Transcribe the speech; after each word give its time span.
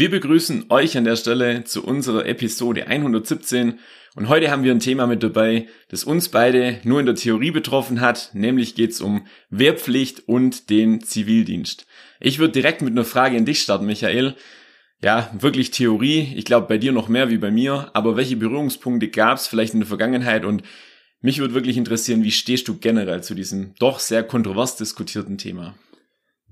Wir 0.00 0.10
begrüßen 0.10 0.70
euch 0.70 0.96
an 0.96 1.04
der 1.04 1.16
Stelle 1.16 1.64
zu 1.64 1.84
unserer 1.84 2.24
Episode 2.24 2.86
117 2.86 3.78
und 4.14 4.28
heute 4.30 4.50
haben 4.50 4.62
wir 4.62 4.72
ein 4.72 4.80
Thema 4.80 5.06
mit 5.06 5.22
dabei, 5.22 5.68
das 5.90 6.04
uns 6.04 6.30
beide 6.30 6.80
nur 6.84 7.00
in 7.00 7.04
der 7.04 7.16
Theorie 7.16 7.50
betroffen 7.50 8.00
hat, 8.00 8.30
nämlich 8.32 8.74
geht's 8.74 9.02
um 9.02 9.26
Wehrpflicht 9.50 10.26
und 10.26 10.70
den 10.70 11.02
Zivildienst. 11.02 11.84
Ich 12.18 12.38
würde 12.38 12.52
direkt 12.52 12.80
mit 12.80 12.92
einer 12.92 13.04
Frage 13.04 13.36
in 13.36 13.44
dich 13.44 13.60
starten, 13.60 13.84
Michael. 13.84 14.36
Ja, 15.02 15.30
wirklich 15.38 15.70
Theorie. 15.70 16.32
Ich 16.34 16.46
glaube 16.46 16.66
bei 16.66 16.78
dir 16.78 16.92
noch 16.92 17.08
mehr 17.08 17.28
wie 17.28 17.36
bei 17.36 17.50
mir. 17.50 17.90
Aber 17.92 18.16
welche 18.16 18.36
Berührungspunkte 18.36 19.08
gab's 19.08 19.48
vielleicht 19.48 19.74
in 19.74 19.80
der 19.80 19.86
Vergangenheit? 19.86 20.46
Und 20.46 20.62
mich 21.20 21.40
würde 21.40 21.52
wirklich 21.52 21.76
interessieren, 21.76 22.24
wie 22.24 22.30
stehst 22.30 22.68
du 22.68 22.78
generell 22.78 23.22
zu 23.22 23.34
diesem 23.34 23.74
doch 23.78 23.98
sehr 23.98 24.22
kontrovers 24.22 24.76
diskutierten 24.76 25.36
Thema? 25.36 25.74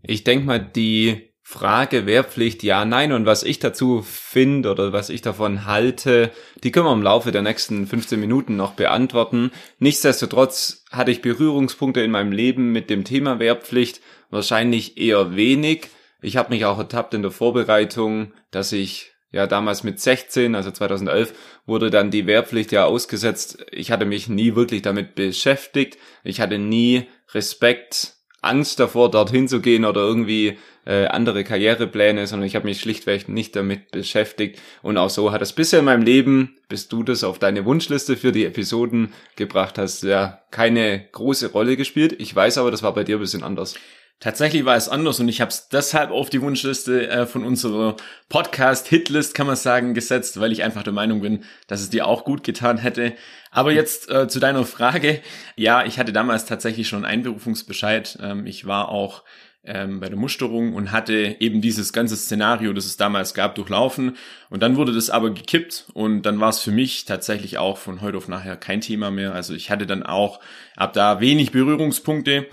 Ich 0.02 0.22
denke 0.22 0.44
mal, 0.44 0.58
die 0.58 1.28
Frage 1.50 2.04
Wehrpflicht, 2.04 2.62
ja, 2.62 2.84
nein 2.84 3.10
und 3.10 3.24
was 3.24 3.42
ich 3.42 3.58
dazu 3.58 4.02
finde 4.02 4.70
oder 4.70 4.92
was 4.92 5.08
ich 5.08 5.22
davon 5.22 5.64
halte, 5.64 6.30
die 6.62 6.70
können 6.70 6.84
wir 6.84 6.92
im 6.92 7.02
Laufe 7.02 7.32
der 7.32 7.40
nächsten 7.40 7.86
15 7.86 8.20
Minuten 8.20 8.56
noch 8.56 8.74
beantworten. 8.74 9.50
Nichtsdestotrotz 9.78 10.84
hatte 10.90 11.10
ich 11.10 11.22
Berührungspunkte 11.22 12.02
in 12.02 12.10
meinem 12.10 12.32
Leben 12.32 12.72
mit 12.72 12.90
dem 12.90 13.02
Thema 13.04 13.38
Wehrpflicht, 13.38 14.02
wahrscheinlich 14.28 14.98
eher 14.98 15.36
wenig. 15.36 15.88
Ich 16.20 16.36
habe 16.36 16.50
mich 16.50 16.66
auch 16.66 16.76
ertappt 16.76 17.14
in 17.14 17.22
der 17.22 17.30
Vorbereitung, 17.30 18.34
dass 18.50 18.72
ich 18.72 19.12
ja 19.32 19.46
damals 19.46 19.84
mit 19.84 20.00
16, 20.00 20.54
also 20.54 20.70
2011, 20.70 21.32
wurde 21.64 21.88
dann 21.88 22.10
die 22.10 22.26
Wehrpflicht 22.26 22.72
ja 22.72 22.84
ausgesetzt. 22.84 23.64
Ich 23.70 23.90
hatte 23.90 24.04
mich 24.04 24.28
nie 24.28 24.54
wirklich 24.54 24.82
damit 24.82 25.14
beschäftigt. 25.14 25.96
Ich 26.24 26.42
hatte 26.42 26.58
nie 26.58 27.06
Respekt, 27.32 28.18
Angst 28.42 28.78
davor, 28.80 29.10
dorthin 29.10 29.48
zu 29.48 29.60
gehen 29.60 29.84
oder 29.84 30.02
irgendwie 30.02 30.58
äh, 30.88 31.06
andere 31.06 31.44
Karrierepläne, 31.44 32.26
sondern 32.26 32.46
ich 32.46 32.56
habe 32.56 32.64
mich 32.64 32.80
schlichtweg 32.80 33.28
nicht 33.28 33.54
damit 33.54 33.90
beschäftigt. 33.90 34.58
Und 34.80 34.96
auch 34.96 35.10
so 35.10 35.32
hat 35.32 35.42
es 35.42 35.52
bisher 35.52 35.80
in 35.80 35.84
meinem 35.84 36.02
Leben, 36.02 36.56
bis 36.68 36.88
du 36.88 37.02
das 37.02 37.24
auf 37.24 37.38
deine 37.38 37.66
Wunschliste 37.66 38.16
für 38.16 38.32
die 38.32 38.46
Episoden 38.46 39.12
gebracht 39.36 39.76
hast, 39.76 40.02
ja 40.02 40.40
keine 40.50 41.04
große 41.12 41.52
Rolle 41.52 41.76
gespielt. 41.76 42.16
Ich 42.18 42.34
weiß 42.34 42.56
aber, 42.56 42.70
das 42.70 42.82
war 42.82 42.94
bei 42.94 43.04
dir 43.04 43.18
ein 43.18 43.20
bisschen 43.20 43.42
anders. 43.42 43.74
Tatsächlich 44.20 44.64
war 44.64 44.76
es 44.76 44.88
anders 44.88 45.20
und 45.20 45.28
ich 45.28 45.40
habe 45.40 45.50
es 45.50 45.68
deshalb 45.68 46.10
auf 46.10 46.28
die 46.28 46.40
Wunschliste 46.40 47.08
äh, 47.08 47.26
von 47.26 47.44
unserer 47.44 47.94
Podcast-Hitlist, 48.30 49.32
kann 49.32 49.46
man 49.46 49.54
sagen, 49.54 49.94
gesetzt, 49.94 50.40
weil 50.40 50.50
ich 50.50 50.64
einfach 50.64 50.82
der 50.82 50.92
Meinung 50.92 51.20
bin, 51.20 51.44
dass 51.68 51.82
es 51.82 51.90
dir 51.90 52.06
auch 52.06 52.24
gut 52.24 52.42
getan 52.42 52.78
hätte. 52.78 53.12
Aber 53.50 53.72
jetzt 53.72 54.10
äh, 54.10 54.26
zu 54.26 54.40
deiner 54.40 54.64
Frage. 54.64 55.20
Ja, 55.54 55.84
ich 55.84 55.98
hatte 56.00 56.12
damals 56.12 56.46
tatsächlich 56.46 56.88
schon 56.88 57.04
einen 57.04 57.20
Einberufungsbescheid. 57.20 58.18
Ähm, 58.20 58.46
ich 58.46 58.66
war 58.66 58.88
auch 58.88 59.22
ähm, 59.68 60.00
bei 60.00 60.08
der 60.08 60.18
Musterung 60.18 60.72
und 60.74 60.90
hatte 60.90 61.36
eben 61.38 61.60
dieses 61.60 61.92
ganze 61.92 62.16
Szenario, 62.16 62.72
das 62.72 62.86
es 62.86 62.96
damals 62.96 63.34
gab, 63.34 63.54
durchlaufen. 63.54 64.16
Und 64.50 64.62
dann 64.62 64.76
wurde 64.76 64.92
das 64.92 65.10
aber 65.10 65.30
gekippt 65.30 65.86
und 65.92 66.22
dann 66.22 66.40
war 66.40 66.48
es 66.48 66.60
für 66.60 66.72
mich 66.72 67.04
tatsächlich 67.04 67.58
auch 67.58 67.78
von 67.78 68.00
heute 68.00 68.16
auf 68.16 68.28
nachher 68.28 68.56
kein 68.56 68.80
Thema 68.80 69.10
mehr. 69.10 69.34
Also 69.34 69.54
ich 69.54 69.70
hatte 69.70 69.86
dann 69.86 70.02
auch 70.02 70.40
ab 70.76 70.94
da 70.94 71.20
wenig 71.20 71.52
Berührungspunkte. 71.52 72.46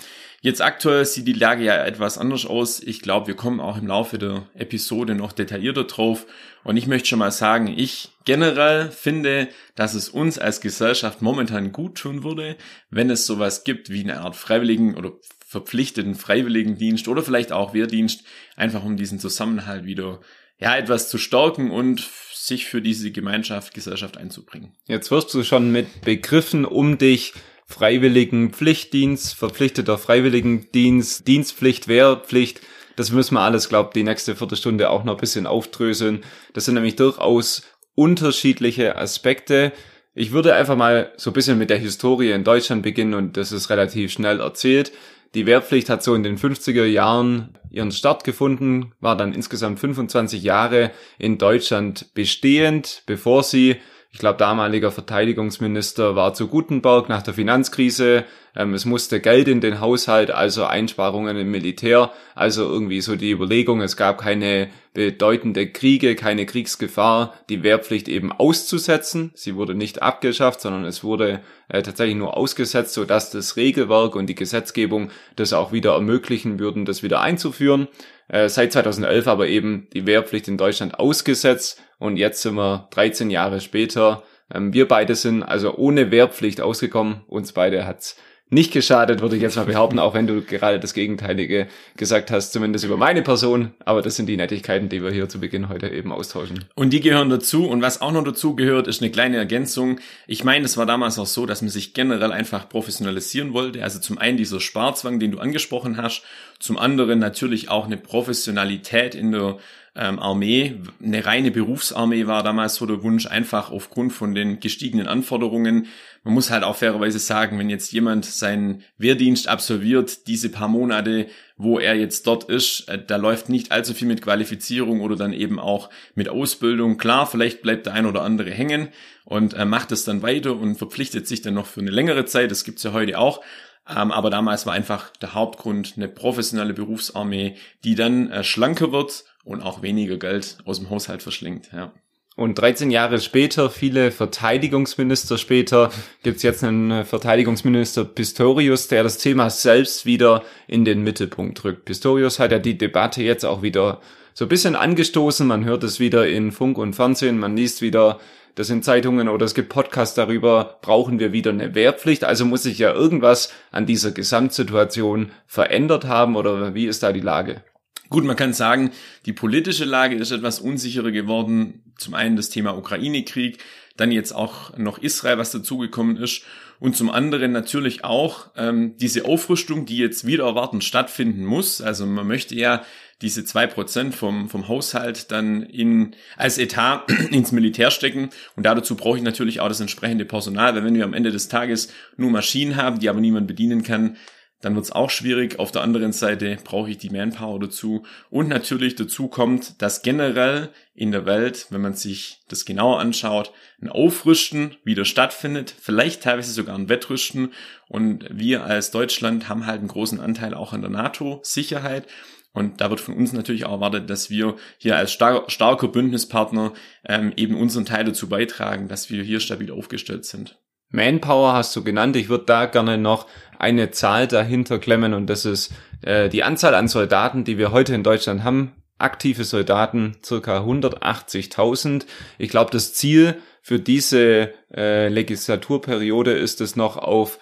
Jetzt 0.46 0.62
aktuell 0.62 1.06
sieht 1.06 1.28
die 1.28 1.34
Lage 1.34 1.64
ja 1.64 1.84
etwas 1.84 2.20
anders 2.20 2.46
aus. 2.46 2.80
Ich 2.80 3.02
glaube, 3.02 3.26
wir 3.26 3.36
kommen 3.36 3.60
auch 3.60 3.80
im 3.80 3.88
Laufe 3.88 4.20
der 4.20 4.44
Episode 4.54 5.16
noch 5.16 5.32
detaillierter 5.32 5.86
drauf. 5.86 6.28
Und 6.64 6.78
ich 6.78 6.86
möchte 6.86 7.08
schon 7.08 7.18
mal 7.18 7.32
sagen, 7.32 7.68
ich 7.68 8.10
generell 8.26 8.92
finde, 8.92 9.48
dass 9.74 9.96
es 9.96 10.08
uns 10.08 10.38
als 10.38 10.62
Gesellschaft 10.62 11.24
momentan 11.24 11.72
gut 11.72 11.98
tun 11.98 12.24
würde, 12.24 12.58
wenn 12.92 13.10
es 13.10 13.26
sowas 13.26 13.64
gibt 13.64 13.90
wie 13.90 14.04
eine 14.04 14.22
Art 14.22 14.36
Freiwilligen 14.36 14.96
oder 14.96 15.14
verpflichteten 15.46 16.16
Freiwilligendienst 16.16 17.08
oder 17.08 17.22
vielleicht 17.22 17.52
auch 17.52 17.74
Wehrdienst, 17.74 18.24
einfach 18.56 18.84
um 18.84 18.98
diesen 18.98 19.20
Zusammenhalt 19.20 19.86
wieder 19.86 20.20
ja 20.58 20.76
etwas 20.76 21.10
zu 21.10 21.18
stärken 21.18 21.72
und 21.72 22.10
sich 22.34 22.66
für 22.66 22.82
diese 22.82 23.12
Gemeinschaft, 23.12 23.74
Gesellschaft 23.74 24.18
einzubringen. 24.18 24.74
Jetzt 24.88 25.12
wirst 25.12 25.34
du 25.34 25.44
schon 25.44 25.72
mit 25.72 26.02
Begriffen 26.02 26.66
um 26.66 26.98
dich 26.98 27.34
freiwilligen 27.68 28.52
Pflichtdienst, 28.52 29.36
verpflichteter 29.36 29.98
Freiwilligendienst, 29.98 31.28
Dienstpflicht, 31.28 31.88
Wehrpflicht. 31.88 32.62
Das 32.96 33.12
müssen 33.12 33.36
wir 33.36 33.42
alles, 33.42 33.70
glaube 33.70 33.92
die 33.94 34.04
nächste 34.04 34.36
Viertelstunde 34.36 34.90
auch 34.90 35.04
noch 35.04 35.16
ein 35.16 35.20
bisschen 35.20 35.48
aufdröseln. 35.48 36.24
Das 36.54 36.66
sind 36.66 36.76
nämlich 36.76 36.96
durchaus 36.96 37.64
unterschiedliche 37.96 38.98
Aspekte. 38.98 39.74
Ich 40.14 40.32
würde 40.32 40.54
einfach 40.54 40.78
mal 40.78 41.12
so 41.18 41.32
ein 41.32 41.34
bisschen 41.34 41.58
mit 41.58 41.70
der 41.70 41.78
Historie 41.78 42.32
in 42.32 42.44
Deutschland 42.44 42.84
beginnen 42.84 43.16
und 43.16 43.36
das 43.36 43.52
ist 43.52 43.70
relativ 43.70 44.12
schnell 44.12 44.40
erzählt. 44.40 44.92
Die 45.36 45.46
Wehrpflicht 45.46 45.90
hat 45.90 46.02
so 46.02 46.16
in 46.16 46.24
den 46.24 46.38
50er 46.38 46.86
Jahren 46.86 47.50
ihren 47.70 47.92
Start 47.92 48.24
gefunden, 48.24 48.94
war 49.02 49.18
dann 49.18 49.34
insgesamt 49.34 49.80
25 49.82 50.42
Jahre 50.42 50.92
in 51.20 51.38
Deutschland 51.38 52.14
bestehend, 52.14 53.04
bevor 53.06 53.44
sie 53.44 53.76
ich 54.16 54.20
glaube, 54.20 54.40
damaliger 54.40 54.94
Verteidigungsminister 54.94 56.16
war 56.16 56.34
zu 56.34 56.48
Gutenberg 56.48 57.10
nach 57.10 57.22
der 57.22 57.34
Finanzkrise. 57.34 58.24
Ähm, 58.56 58.74
es 58.74 58.86
musste 58.86 59.20
Geld 59.20 59.50
in 59.50 59.60
den 59.60 59.82
Haushalt, 59.82 60.32
also 60.32 60.64
Einsparungen 60.64 61.36
im 61.36 61.52
Militär. 61.52 62.14
Also 62.34 62.64
irgendwie 62.64 63.02
so 63.02 63.18
die 63.18 63.32
Überlegung, 63.32 63.82
es 63.82 63.98
gab 63.98 64.22
keine 64.22 64.70
bedeutende 64.94 65.70
Kriege, 65.70 66.16
keine 66.16 66.46
Kriegsgefahr, 66.46 67.34
die 67.50 67.62
Wehrpflicht 67.62 68.08
eben 68.08 68.32
auszusetzen. 68.32 69.32
Sie 69.36 69.58
wurde 69.58 69.76
nicht 69.76 70.02
abgeschafft, 70.02 70.62
sondern 70.62 70.86
es 70.86 71.04
wurde 71.04 71.42
äh, 71.68 71.82
tatsächlich 71.82 72.16
nur 72.16 72.38
ausgesetzt, 72.38 72.94
sodass 72.94 73.32
das 73.32 73.58
Regelwerk 73.58 74.16
und 74.16 74.28
die 74.28 74.36
Gesetzgebung 74.36 75.10
das 75.36 75.52
auch 75.52 75.74
wieder 75.74 75.92
ermöglichen 75.92 76.58
würden, 76.58 76.86
das 76.86 77.04
wieder 77.04 77.20
einzuführen. 77.20 77.90
Äh, 78.30 78.48
seit 78.48 78.72
2011 78.72 79.28
aber 79.28 79.50
eben 79.50 79.88
die 79.94 80.06
Wehrpflicht 80.06 80.48
in 80.48 80.58
Deutschland 80.58 80.98
ausgesetzt 80.98 81.82
und 82.00 82.18
jetzt 82.18 82.42
sind 82.42 82.56
wir 82.56 82.88
13 82.92 83.30
Jahre 83.30 83.62
später. 83.62 84.24
Ähm, 84.54 84.74
wir 84.74 84.88
beide 84.88 85.16
sind 85.16 85.44
also 85.44 85.76
ohne 85.76 86.12
Wehrpflicht 86.12 86.62
ausgekommen. 86.62 87.24
Uns 87.28 87.54
beide 87.54 87.86
hat's 87.86 88.18
nicht 88.50 88.72
geschadet, 88.72 89.22
würde 89.22 89.36
ich 89.36 89.42
jetzt 89.42 89.56
mal 89.56 89.66
behaupten, 89.66 89.98
auch 89.98 90.14
wenn 90.14 90.28
du 90.28 90.42
gerade 90.44 90.80
das 90.80 90.94
Gegenteilige 90.94 91.68
gesagt 91.98 92.30
hast, 92.30 92.54
zumindest 92.54 92.86
über 92.86 92.96
meine 92.96 93.24
Person. 93.24 93.74
Aber 93.84 94.04
das 94.04 94.16
sind 94.16 94.28
die 94.28 94.38
Nettigkeiten, 94.38 94.88
die 94.88 95.02
wir 95.02 95.12
hier 95.12 95.28
zu 95.28 95.40
Beginn 95.40 95.68
heute 95.68 95.90
eben 95.90 96.12
austauschen. 96.12 96.66
Und 96.76 96.92
die 96.92 97.02
gehören 97.02 97.32
dazu. 97.32 97.68
Und 97.68 97.82
was 97.82 98.02
auch 98.02 98.12
noch 98.12 98.24
dazu 98.24 98.56
gehört, 98.56 98.88
ist 98.88 99.02
eine 99.02 99.10
kleine 99.10 99.38
Ergänzung. 99.38 100.00
Ich 100.28 100.44
meine, 100.44 100.66
es 100.66 100.78
war 100.78 100.86
damals 100.86 101.18
auch 101.18 101.26
so, 101.26 101.48
dass 101.48 101.64
man 101.64 101.70
sich 101.70 101.96
generell 101.96 102.32
einfach 102.32 102.70
professionalisieren 102.70 103.54
wollte. 103.54 103.84
Also 103.84 104.00
zum 104.00 104.20
einen 104.20 104.38
dieser 104.38 104.60
Sparzwang, 104.60 105.20
den 105.20 105.32
du 105.32 105.40
angesprochen 105.40 105.98
hast. 105.98 106.24
Zum 106.60 106.78
anderen 106.78 107.18
natürlich 107.18 107.70
auch 107.70 107.86
eine 107.86 107.98
Professionalität 107.98 109.16
in 109.16 109.32
der 109.32 109.58
ähm, 109.96 110.20
Armee. 110.20 110.76
Eine 111.04 111.26
reine 111.26 111.52
Berufsarmee 111.52 112.28
war 112.28 112.44
damals 112.44 112.76
so 112.76 112.86
der 112.86 113.02
Wunsch, 113.02 113.26
einfach 113.28 113.72
aufgrund 113.72 114.14
von 114.14 114.36
den 114.36 114.60
gestiegenen 114.60 115.08
Anforderungen. 115.08 115.88
Man 116.26 116.34
muss 116.34 116.50
halt 116.50 116.64
auch 116.64 116.76
fairerweise 116.76 117.20
sagen, 117.20 117.60
wenn 117.60 117.70
jetzt 117.70 117.92
jemand 117.92 118.26
seinen 118.26 118.84
Wehrdienst 118.98 119.48
absolviert, 119.48 120.26
diese 120.26 120.50
paar 120.50 120.68
Monate, 120.68 121.28
wo 121.56 121.78
er 121.78 121.94
jetzt 121.94 122.26
dort 122.26 122.46
ist, 122.46 122.90
äh, 122.90 123.00
da 123.06 123.18
läuft 123.18 123.48
nicht 123.48 123.72
allzu 123.72 123.94
viel 123.94 124.08
mit 124.08 124.24
Qualifizierung 124.24 125.02
oder 125.02 125.16
dann 125.16 125.34
eben 125.34 125.60
auch 125.60 125.92
mit 126.16 126.28
Ausbildung. 126.28 126.98
Klar, 126.98 127.28
vielleicht 127.28 127.62
bleibt 127.62 127.86
der 127.86 127.94
ein 127.94 128.08
oder 128.08 128.24
andere 128.24 128.50
hängen 128.50 128.88
und 129.24 129.54
äh, 129.54 129.66
macht 129.66 129.92
es 129.92 130.04
dann 130.04 130.24
weiter 130.24 130.56
und 130.56 130.78
verpflichtet 130.78 131.28
sich 131.28 131.44
dann 131.44 131.54
noch 131.54 131.68
für 131.68 131.82
eine 131.82 131.92
längere 131.92 132.26
Zeit. 132.26 132.50
Das 132.50 132.64
gibt's 132.64 132.82
ja 132.82 132.92
heute 132.92 133.20
auch. 133.20 133.42
Ähm, 133.88 134.12
aber 134.12 134.32
damals 134.32 134.66
war 134.66 134.74
einfach 134.74 135.12
der 135.18 135.36
Hauptgrund 135.36 135.94
eine 135.96 136.08
professionelle 136.08 136.74
Berufsarmee, 136.74 137.56
die 137.84 137.94
dann 137.94 138.32
äh, 138.32 138.44
schlanker 138.44 138.92
wird 138.92 139.26
und 139.44 139.62
auch 139.62 139.84
weniger 139.84 140.18
Geld 140.18 140.58
aus 140.66 140.80
dem 140.80 140.90
Haushalt 140.90 141.22
verschlingt. 141.22 141.70
Ja. 141.72 141.94
Und 142.38 142.56
13 142.56 142.92
Jahre 142.92 143.22
später, 143.22 143.70
viele 143.70 144.12
Verteidigungsminister 144.12 145.38
später, 145.38 145.90
gibt's 146.22 146.44
jetzt 146.44 146.66
einen 146.66 146.92
äh, 146.92 147.06
Verteidigungsminister 147.06 148.04
Pistorius, 148.04 148.90
der 148.90 149.04
das 149.04 149.18
Thema 149.18 149.50
selbst 149.50 150.06
wieder 150.06 150.44
in 150.68 150.84
den 150.84 151.02
Mittelpunkt 151.02 151.64
rückt. 151.64 151.86
Pistorius 151.86 152.40
hat 152.40 152.52
ja 152.52 152.60
die 152.60 152.78
Debatte 152.78 153.24
jetzt 153.24 153.46
auch 153.46 153.62
wieder 153.62 154.02
so 154.34 154.46
ein 154.46 154.50
bisschen 154.50 154.76
angestoßen. 154.76 155.48
Man 155.48 155.64
hört 155.64 155.86
es 155.86 156.02
wieder 156.02 156.28
in 156.28 156.52
Funk 156.52 156.78
und 156.78 156.94
Fernsehen, 156.94 157.40
man 157.40 157.56
liest 157.56 157.82
wieder 157.82 158.20
das 158.56 158.70
in 158.70 158.84
Zeitungen 158.84 159.30
oder 159.30 159.46
es 159.46 159.54
gibt 159.54 159.70
Podcasts 159.70 160.16
darüber, 160.16 160.80
brauchen 160.82 161.20
wir 161.20 161.32
wieder 161.32 161.52
eine 161.52 161.74
Wehrpflicht. 161.74 162.26
Also 162.26 162.46
muss 162.46 162.64
sich 162.64 162.80
ja 162.80 162.94
irgendwas 162.94 163.52
an 163.72 163.86
dieser 163.86 164.12
Gesamtsituation 164.12 165.32
verändert 165.46 166.06
haben 166.06 166.36
oder 166.36 166.74
wie 166.74 166.88
ist 166.88 167.04
da 167.04 167.14
die 167.14 167.22
Lage? 167.22 167.64
Gut, 168.10 168.24
man 168.24 168.36
kann 168.36 168.54
sagen, 168.54 168.92
die 169.26 169.34
politische 169.34 169.86
Lage 169.86 170.16
ist 170.16 170.32
etwas 170.32 170.60
unsicherer 170.60 171.12
geworden. 171.12 171.84
Zum 171.98 172.14
einen 172.14 172.36
das 172.36 172.50
Thema 172.50 172.78
Ukraine-Krieg, 172.78 173.58
dann 173.98 174.12
jetzt 174.12 174.34
auch 174.34 174.78
noch 174.78 174.98
Israel, 174.98 175.38
was 175.38 175.52
dazugekommen 175.52 176.18
ist. 176.18 176.44
Und 176.80 176.96
zum 176.96 177.10
anderen 177.10 177.52
natürlich 177.52 178.04
auch 178.04 178.48
ähm, 178.58 178.98
diese 178.98 179.26
Aufrüstung, 179.26 179.86
die 179.86 179.98
jetzt 179.98 180.28
wieder 180.28 180.46
erwartend 180.46 180.84
stattfinden 180.84 181.46
muss. 181.46 181.82
Also 181.82 182.06
man 182.06 182.28
möchte 182.28 182.54
ja 182.56 182.84
diese 183.22 183.46
zwei 183.46 183.66
Prozent 183.66 184.14
vom, 184.14 184.50
vom 184.50 184.68
Haushalt 184.68 185.32
dann 185.32 185.64
in, 185.64 186.16
als 186.36 186.58
Etat 186.58 187.06
ins 187.32 187.54
Militär 187.54 187.92
stecken. 187.92 188.30
Und 188.58 188.66
dazu 188.66 188.96
brauche 188.96 189.18
ich 189.18 189.24
natürlich 189.24 189.62
auch 189.62 189.70
das 189.70 189.80
entsprechende 189.80 190.26
Personal, 190.26 190.76
weil 190.76 190.84
wenn 190.84 190.96
wir 190.96 191.06
am 191.06 191.14
Ende 191.14 191.32
des 191.32 191.48
Tages 191.48 191.94
nur 192.18 192.30
Maschinen 192.30 192.76
haben, 192.76 193.00
die 193.00 193.10
aber 193.10 193.22
niemand 193.22 193.48
bedienen 193.48 193.84
kann, 193.84 194.18
dann 194.62 194.76
wird 194.76 194.86
es 194.86 194.92
auch 194.92 195.10
schwierig. 195.10 195.60
Auf 195.60 195.72
der 195.72 195.82
anderen 195.82 196.12
Seite 196.12 196.58
brauche 196.64 196.90
ich 196.90 196.98
die 196.98 197.10
Manpower 197.10 197.60
dazu. 197.60 198.04
Und 198.30 198.48
natürlich 198.48 198.96
dazu 198.96 199.28
kommt, 199.28 199.82
dass 199.82 200.02
generell 200.02 200.70
in 200.94 201.12
der 201.12 201.26
Welt, 201.26 201.68
wenn 201.70 201.82
man 201.82 201.94
sich 201.94 202.40
das 202.48 202.66
genauer 202.66 203.00
anschaut, 203.00 203.52
ein 203.82 203.90
Aufrüsten 203.90 204.76
wieder 204.84 205.06
stattfindet, 205.06 205.76
vielleicht 205.80 206.24
teilweise 206.24 206.52
sogar 206.52 206.76
ein 206.76 206.90
Wettrüsten. 206.90 207.54
Und 207.90 208.26
wir 208.32 208.64
als 208.64 208.92
Deutschland 208.92 209.50
haben 209.50 209.66
halt 209.66 209.80
einen 209.80 209.88
großen 209.88 210.20
Anteil 210.20 210.54
auch 210.54 210.74
an 210.74 210.82
der 210.82 210.90
NATO-Sicherheit. 210.90 212.08
Und 212.54 212.80
da 212.80 212.90
wird 212.90 213.02
von 213.02 213.16
uns 213.16 213.34
natürlich 213.34 213.66
auch 213.66 213.74
erwartet, 213.74 214.10
dass 214.10 214.30
wir 214.30 214.56
hier 214.78 214.96
als 214.96 215.12
star 215.12 215.44
starker 215.50 215.90
Bündnispartner 215.90 216.74
ähm, 217.04 217.34
eben 217.36 217.58
unseren 217.58 217.86
Teil 217.86 218.06
dazu 218.06 218.30
beitragen, 218.30 218.88
dass 218.88 219.10
wir 219.10 219.24
hier 219.24 219.42
stabil 219.42 219.70
aufgestellt 219.72 220.24
sind. 220.24 220.58
Manpower 220.96 221.54
hast 221.54 221.76
du 221.76 221.84
genannt. 221.84 222.16
Ich 222.16 222.30
würde 222.30 222.46
da 222.46 222.66
gerne 222.66 222.98
noch 222.98 223.28
eine 223.60 223.92
Zahl 223.92 224.28
dahinter 224.28 224.80
klemmen 224.80 225.14
und 225.14 225.28
das 225.28 225.46
ist 225.46 225.74
äh, 226.02 226.30
die 226.30 226.44
Anzahl 226.44 226.74
an 226.76 226.88
Soldaten, 226.88 227.44
die 227.44 227.58
wir 227.58 227.72
heute 227.72 227.94
in 227.94 228.04
Deutschland 228.04 228.44
haben. 228.44 228.72
Aktive 228.98 229.44
Soldaten 229.44 230.16
circa 230.24 230.60
180.000. 230.62 232.06
Ich 232.38 232.50
glaube, 232.50 232.72
das 232.72 232.94
Ziel 232.94 233.36
für 233.62 233.80
diese 233.80 234.54
äh, 234.74 235.10
Legislaturperiode 235.10 236.32
ist 236.32 236.62
es 236.62 236.76
noch 236.76 236.98
auf 236.98 237.40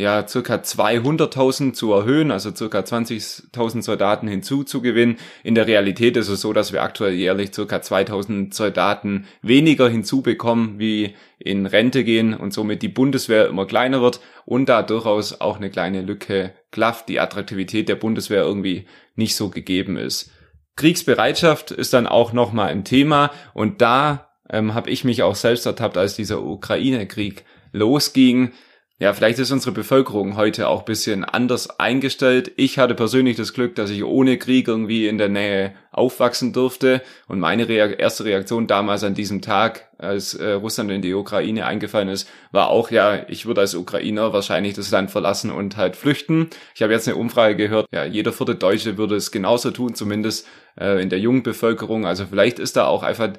ja, 0.00 0.26
circa 0.26 0.56
200.000 0.56 1.74
zu 1.74 1.92
erhöhen, 1.92 2.30
also 2.30 2.54
circa 2.54 2.80
20.000 2.80 3.82
Soldaten 3.82 4.28
hinzuzugewinnen. 4.28 5.18
In 5.44 5.54
der 5.54 5.66
Realität 5.66 6.16
ist 6.16 6.28
es 6.28 6.40
so, 6.40 6.54
dass 6.54 6.72
wir 6.72 6.82
aktuell 6.82 7.12
jährlich 7.12 7.52
circa 7.54 7.76
2.000 7.76 8.54
Soldaten 8.54 9.26
weniger 9.42 9.90
hinzubekommen, 9.90 10.78
wie 10.78 11.14
in 11.38 11.66
Rente 11.66 12.02
gehen 12.02 12.32
und 12.32 12.54
somit 12.54 12.80
die 12.80 12.88
Bundeswehr 12.88 13.48
immer 13.48 13.66
kleiner 13.66 14.00
wird 14.00 14.20
und 14.46 14.70
da 14.70 14.82
durchaus 14.82 15.42
auch 15.42 15.56
eine 15.56 15.70
kleine 15.70 16.00
Lücke 16.00 16.54
klafft, 16.70 17.10
die 17.10 17.20
Attraktivität 17.20 17.88
der 17.88 17.96
Bundeswehr 17.96 18.42
irgendwie 18.42 18.86
nicht 19.16 19.36
so 19.36 19.50
gegeben 19.50 19.98
ist. 19.98 20.30
Kriegsbereitschaft 20.76 21.72
ist 21.72 21.92
dann 21.92 22.06
auch 22.06 22.32
nochmal 22.32 22.68
ein 22.68 22.84
Thema 22.84 23.32
und 23.52 23.82
da 23.82 24.30
ähm, 24.48 24.72
habe 24.72 24.88
ich 24.88 25.04
mich 25.04 25.22
auch 25.22 25.34
selbst 25.34 25.66
ertappt, 25.66 25.98
als 25.98 26.16
dieser 26.16 26.42
Ukraine-Krieg 26.42 27.44
losging 27.72 28.52
ja, 29.00 29.14
vielleicht 29.14 29.38
ist 29.38 29.50
unsere 29.50 29.72
Bevölkerung 29.72 30.36
heute 30.36 30.68
auch 30.68 30.82
bisschen 30.82 31.24
anders 31.24 31.80
eingestellt. 31.80 32.52
Ich 32.56 32.78
hatte 32.78 32.94
persönlich 32.94 33.34
das 33.34 33.54
Glück, 33.54 33.74
dass 33.74 33.88
ich 33.88 34.04
ohne 34.04 34.36
Krieg 34.36 34.68
irgendwie 34.68 35.08
in 35.08 35.16
der 35.16 35.30
Nähe 35.30 35.72
aufwachsen 35.90 36.52
durfte. 36.52 37.00
Und 37.26 37.40
meine 37.40 37.66
Reak 37.66 37.98
erste 37.98 38.26
Reaktion 38.26 38.66
damals 38.66 39.02
an 39.02 39.14
diesem 39.14 39.40
Tag, 39.40 39.88
als 39.96 40.34
äh, 40.34 40.50
Russland 40.52 40.90
in 40.90 41.00
die 41.00 41.14
Ukraine 41.14 41.64
eingefallen 41.64 42.10
ist, 42.10 42.28
war 42.52 42.68
auch, 42.68 42.90
ja, 42.90 43.24
ich 43.26 43.46
würde 43.46 43.62
als 43.62 43.74
Ukrainer 43.74 44.34
wahrscheinlich 44.34 44.74
das 44.74 44.90
Land 44.90 45.10
verlassen 45.10 45.50
und 45.50 45.78
halt 45.78 45.96
flüchten. 45.96 46.50
Ich 46.74 46.82
habe 46.82 46.92
jetzt 46.92 47.08
eine 47.08 47.16
Umfrage 47.16 47.56
gehört, 47.56 47.86
ja, 47.94 48.04
jeder 48.04 48.34
vierte 48.34 48.54
Deutsche 48.54 48.98
würde 48.98 49.16
es 49.16 49.30
genauso 49.32 49.70
tun, 49.70 49.94
zumindest 49.94 50.46
äh, 50.78 51.00
in 51.02 51.08
der 51.08 51.20
jungen 51.20 51.42
Bevölkerung. 51.42 52.04
Also 52.04 52.26
vielleicht 52.26 52.58
ist 52.58 52.76
da 52.76 52.86
auch 52.86 53.02
einfach 53.02 53.30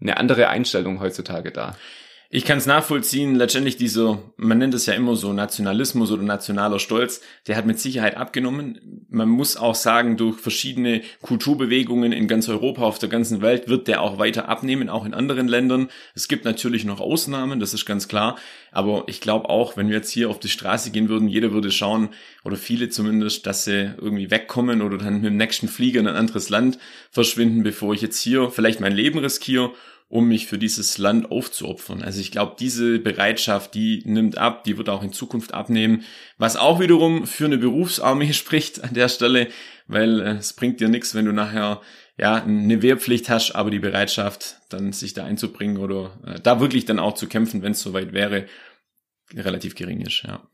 eine 0.00 0.16
andere 0.16 0.48
Einstellung 0.48 1.00
heutzutage 1.00 1.52
da. 1.52 1.76
Ich 2.36 2.44
kann 2.44 2.58
es 2.58 2.66
nachvollziehen, 2.66 3.36
letztendlich 3.36 3.76
dieser, 3.76 4.20
man 4.36 4.58
nennt 4.58 4.74
es 4.74 4.86
ja 4.86 4.94
immer 4.94 5.14
so 5.14 5.32
Nationalismus 5.32 6.10
oder 6.10 6.24
nationaler 6.24 6.80
Stolz, 6.80 7.20
der 7.46 7.56
hat 7.56 7.64
mit 7.64 7.78
Sicherheit 7.78 8.16
abgenommen. 8.16 9.06
Man 9.08 9.28
muss 9.28 9.56
auch 9.56 9.76
sagen, 9.76 10.16
durch 10.16 10.40
verschiedene 10.40 11.02
Kulturbewegungen 11.22 12.10
in 12.10 12.26
ganz 12.26 12.48
Europa, 12.48 12.82
auf 12.82 12.98
der 12.98 13.08
ganzen 13.08 13.40
Welt 13.40 13.68
wird 13.68 13.86
der 13.86 14.02
auch 14.02 14.18
weiter 14.18 14.48
abnehmen, 14.48 14.88
auch 14.88 15.04
in 15.04 15.14
anderen 15.14 15.46
Ländern. 15.46 15.90
Es 16.16 16.26
gibt 16.26 16.44
natürlich 16.44 16.84
noch 16.84 16.98
Ausnahmen, 16.98 17.60
das 17.60 17.72
ist 17.72 17.86
ganz 17.86 18.08
klar. 18.08 18.36
Aber 18.72 19.04
ich 19.06 19.20
glaube 19.20 19.48
auch, 19.48 19.76
wenn 19.76 19.86
wir 19.86 19.98
jetzt 19.98 20.10
hier 20.10 20.28
auf 20.28 20.40
die 20.40 20.48
Straße 20.48 20.90
gehen 20.90 21.08
würden, 21.08 21.28
jeder 21.28 21.52
würde 21.52 21.70
schauen, 21.70 22.08
oder 22.42 22.56
viele 22.56 22.88
zumindest, 22.88 23.46
dass 23.46 23.62
sie 23.62 23.94
irgendwie 23.96 24.32
wegkommen 24.32 24.82
oder 24.82 24.98
dann 24.98 25.20
mit 25.20 25.26
dem 25.26 25.36
nächsten 25.36 25.68
Flieger 25.68 26.00
in 26.00 26.08
ein 26.08 26.16
anderes 26.16 26.50
Land 26.50 26.78
verschwinden, 27.12 27.62
bevor 27.62 27.94
ich 27.94 28.02
jetzt 28.02 28.20
hier 28.20 28.50
vielleicht 28.50 28.80
mein 28.80 28.92
Leben 28.92 29.20
riskiere 29.20 29.70
um 30.08 30.28
mich 30.28 30.46
für 30.46 30.58
dieses 30.58 30.98
Land 30.98 31.30
aufzuopfern. 31.30 32.02
Also 32.02 32.20
ich 32.20 32.30
glaube, 32.30 32.56
diese 32.58 32.98
Bereitschaft, 32.98 33.74
die 33.74 34.02
nimmt 34.04 34.38
ab, 34.38 34.64
die 34.64 34.78
wird 34.78 34.88
auch 34.88 35.02
in 35.02 35.12
Zukunft 35.12 35.54
abnehmen, 35.54 36.04
was 36.38 36.56
auch 36.56 36.78
wiederum 36.78 37.26
für 37.26 37.46
eine 37.46 37.58
Berufsarmee 37.58 38.32
spricht 38.34 38.84
an 38.84 38.94
der 38.94 39.08
Stelle, 39.08 39.48
weil 39.86 40.20
äh, 40.20 40.36
es 40.36 40.52
bringt 40.52 40.80
dir 40.80 40.88
nichts, 40.88 41.14
wenn 41.14 41.24
du 41.24 41.32
nachher 41.32 41.80
ja 42.16 42.36
eine 42.36 42.82
Wehrpflicht 42.82 43.28
hast, 43.28 43.52
aber 43.52 43.70
die 43.70 43.80
Bereitschaft, 43.80 44.60
dann 44.68 44.92
sich 44.92 45.14
da 45.14 45.24
einzubringen 45.24 45.78
oder 45.78 46.18
äh, 46.26 46.40
da 46.40 46.60
wirklich 46.60 46.84
dann 46.84 46.98
auch 47.00 47.14
zu 47.14 47.26
kämpfen, 47.26 47.62
wenn 47.62 47.72
es 47.72 47.82
soweit 47.82 48.12
wäre, 48.12 48.46
relativ 49.34 49.74
gering 49.74 50.00
ist, 50.00 50.22
ja. 50.26 50.46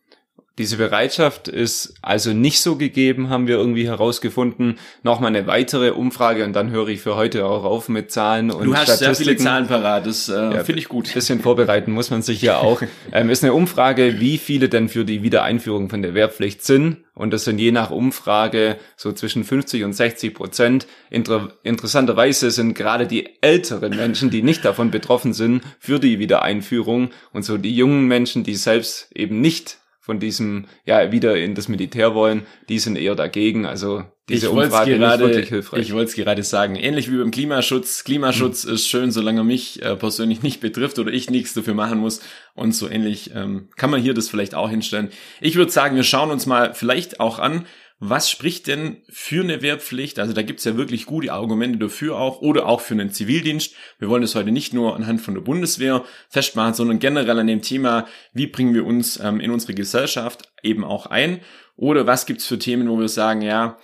Diese 0.60 0.76
Bereitschaft 0.76 1.48
ist 1.48 1.94
also 2.02 2.34
nicht 2.34 2.60
so 2.60 2.76
gegeben, 2.76 3.30
haben 3.30 3.46
wir 3.46 3.56
irgendwie 3.56 3.86
herausgefunden. 3.86 4.78
Nochmal 5.02 5.34
eine 5.34 5.46
weitere 5.46 5.92
Umfrage 5.92 6.44
und 6.44 6.52
dann 6.52 6.70
höre 6.70 6.88
ich 6.88 7.00
für 7.00 7.16
heute 7.16 7.46
auch 7.46 7.64
auf 7.64 7.88
mit 7.88 8.12
Zahlen 8.12 8.50
und 8.50 8.66
Du 8.66 8.76
hast 8.76 8.98
sehr 8.98 9.14
viele 9.14 9.38
Zahlen 9.38 9.68
parat, 9.68 10.04
das 10.04 10.28
äh, 10.28 10.34
ja, 10.34 10.62
finde 10.62 10.80
ich 10.80 10.88
gut. 10.90 11.08
Ein 11.08 11.14
bisschen 11.14 11.40
vorbereiten 11.40 11.92
muss 11.92 12.10
man 12.10 12.20
sich 12.20 12.42
ja 12.42 12.58
auch. 12.58 12.82
ähm, 13.12 13.30
ist 13.30 13.42
eine 13.42 13.54
Umfrage, 13.54 14.20
wie 14.20 14.36
viele 14.36 14.68
denn 14.68 14.90
für 14.90 15.06
die 15.06 15.22
Wiedereinführung 15.22 15.88
von 15.88 16.02
der 16.02 16.12
Wehrpflicht 16.12 16.62
sind. 16.62 16.98
Und 17.14 17.32
das 17.32 17.44
sind 17.44 17.58
je 17.58 17.72
nach 17.72 17.90
Umfrage 17.90 18.76
so 18.96 19.12
zwischen 19.12 19.44
50 19.44 19.84
und 19.84 19.94
60 19.94 20.34
Prozent. 20.34 20.86
Inter 21.08 21.54
interessanterweise 21.62 22.50
sind 22.50 22.74
gerade 22.74 23.06
die 23.06 23.42
älteren 23.42 23.96
Menschen, 23.96 24.28
die 24.28 24.42
nicht 24.42 24.62
davon 24.66 24.90
betroffen 24.90 25.32
sind, 25.32 25.62
für 25.78 25.98
die 25.98 26.18
Wiedereinführung. 26.18 27.12
Und 27.32 27.44
so 27.44 27.56
die 27.56 27.74
jungen 27.74 28.08
Menschen, 28.08 28.44
die 28.44 28.56
selbst 28.56 29.08
eben 29.14 29.40
nicht 29.40 29.79
von 30.10 30.18
diesem, 30.18 30.64
ja, 30.84 31.12
wieder 31.12 31.36
in 31.36 31.54
das 31.54 31.68
Militär 31.68 32.16
wollen, 32.16 32.42
die 32.68 32.80
sind 32.80 32.96
eher 32.96 33.14
dagegen. 33.14 33.64
Also 33.64 34.02
diese 34.28 34.48
ich 34.48 34.52
Umfrage 34.52 34.98
gerade, 34.98 35.22
nicht 35.22 35.34
wirklich 35.34 35.48
hilfreich. 35.50 35.82
Ich 35.82 35.92
wollte 35.92 36.08
es 36.10 36.16
gerade 36.16 36.42
sagen. 36.42 36.74
Ähnlich 36.74 37.12
wie 37.12 37.16
beim 37.16 37.30
Klimaschutz. 37.30 38.02
Klimaschutz 38.02 38.64
hm. 38.64 38.74
ist 38.74 38.88
schön, 38.88 39.12
solange 39.12 39.44
mich 39.44 39.80
äh, 39.84 39.94
persönlich 39.94 40.42
nicht 40.42 40.58
betrifft 40.60 40.98
oder 40.98 41.12
ich 41.12 41.30
nichts 41.30 41.54
dafür 41.54 41.74
machen 41.74 42.00
muss. 42.00 42.22
Und 42.54 42.74
so 42.74 42.88
ähnlich 42.88 43.30
ähm, 43.36 43.68
kann 43.76 43.90
man 43.90 44.02
hier 44.02 44.12
das 44.12 44.28
vielleicht 44.28 44.56
auch 44.56 44.68
hinstellen. 44.68 45.10
Ich 45.40 45.54
würde 45.54 45.70
sagen, 45.70 45.94
wir 45.94 46.02
schauen 46.02 46.32
uns 46.32 46.44
mal 46.44 46.74
vielleicht 46.74 47.20
auch 47.20 47.38
an, 47.38 47.66
was 48.02 48.30
spricht 48.30 48.66
denn 48.66 49.02
für 49.10 49.42
eine 49.42 49.60
Wehrpflicht? 49.60 50.18
Also 50.18 50.32
da 50.32 50.40
gibt's 50.40 50.64
ja 50.64 50.78
wirklich 50.78 51.04
gute 51.04 51.34
Argumente 51.34 51.78
dafür 51.78 52.16
auch 52.16 52.40
oder 52.40 52.64
auch 52.66 52.80
für 52.80 52.94
einen 52.94 53.12
Zivildienst. 53.12 53.74
Wir 53.98 54.08
wollen 54.08 54.22
das 54.22 54.34
heute 54.34 54.50
nicht 54.50 54.72
nur 54.72 54.96
anhand 54.96 55.20
von 55.20 55.34
der 55.34 55.42
Bundeswehr 55.42 56.02
festmachen, 56.30 56.72
sondern 56.72 56.98
generell 56.98 57.38
an 57.38 57.46
dem 57.46 57.60
Thema, 57.60 58.06
wie 58.32 58.46
bringen 58.46 58.72
wir 58.72 58.86
uns 58.86 59.20
ähm, 59.20 59.38
in 59.38 59.50
unsere 59.50 59.74
Gesellschaft 59.74 60.50
eben 60.62 60.82
auch 60.82 61.06
ein? 61.06 61.40
Oder 61.76 62.06
was 62.06 62.24
gibt's 62.24 62.46
für 62.46 62.58
Themen, 62.58 62.88
wo 62.88 62.98
wir 62.98 63.08
sagen, 63.08 63.42
ja, 63.42 63.78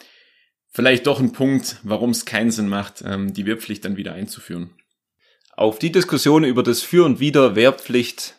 vielleicht 0.70 1.06
doch 1.06 1.20
ein 1.20 1.32
Punkt, 1.32 1.76
warum 1.82 2.10
es 2.10 2.24
keinen 2.24 2.50
Sinn 2.50 2.68
macht, 2.68 3.04
ähm, 3.06 3.34
die 3.34 3.44
Wehrpflicht 3.44 3.84
dann 3.84 3.98
wieder 3.98 4.14
einzuführen. 4.14 4.70
Auf 5.56 5.78
die 5.78 5.92
Diskussion 5.92 6.42
über 6.44 6.62
das 6.62 6.80
Für 6.80 7.04
und 7.04 7.20
Wider 7.20 7.54
Wehrpflicht 7.54 8.36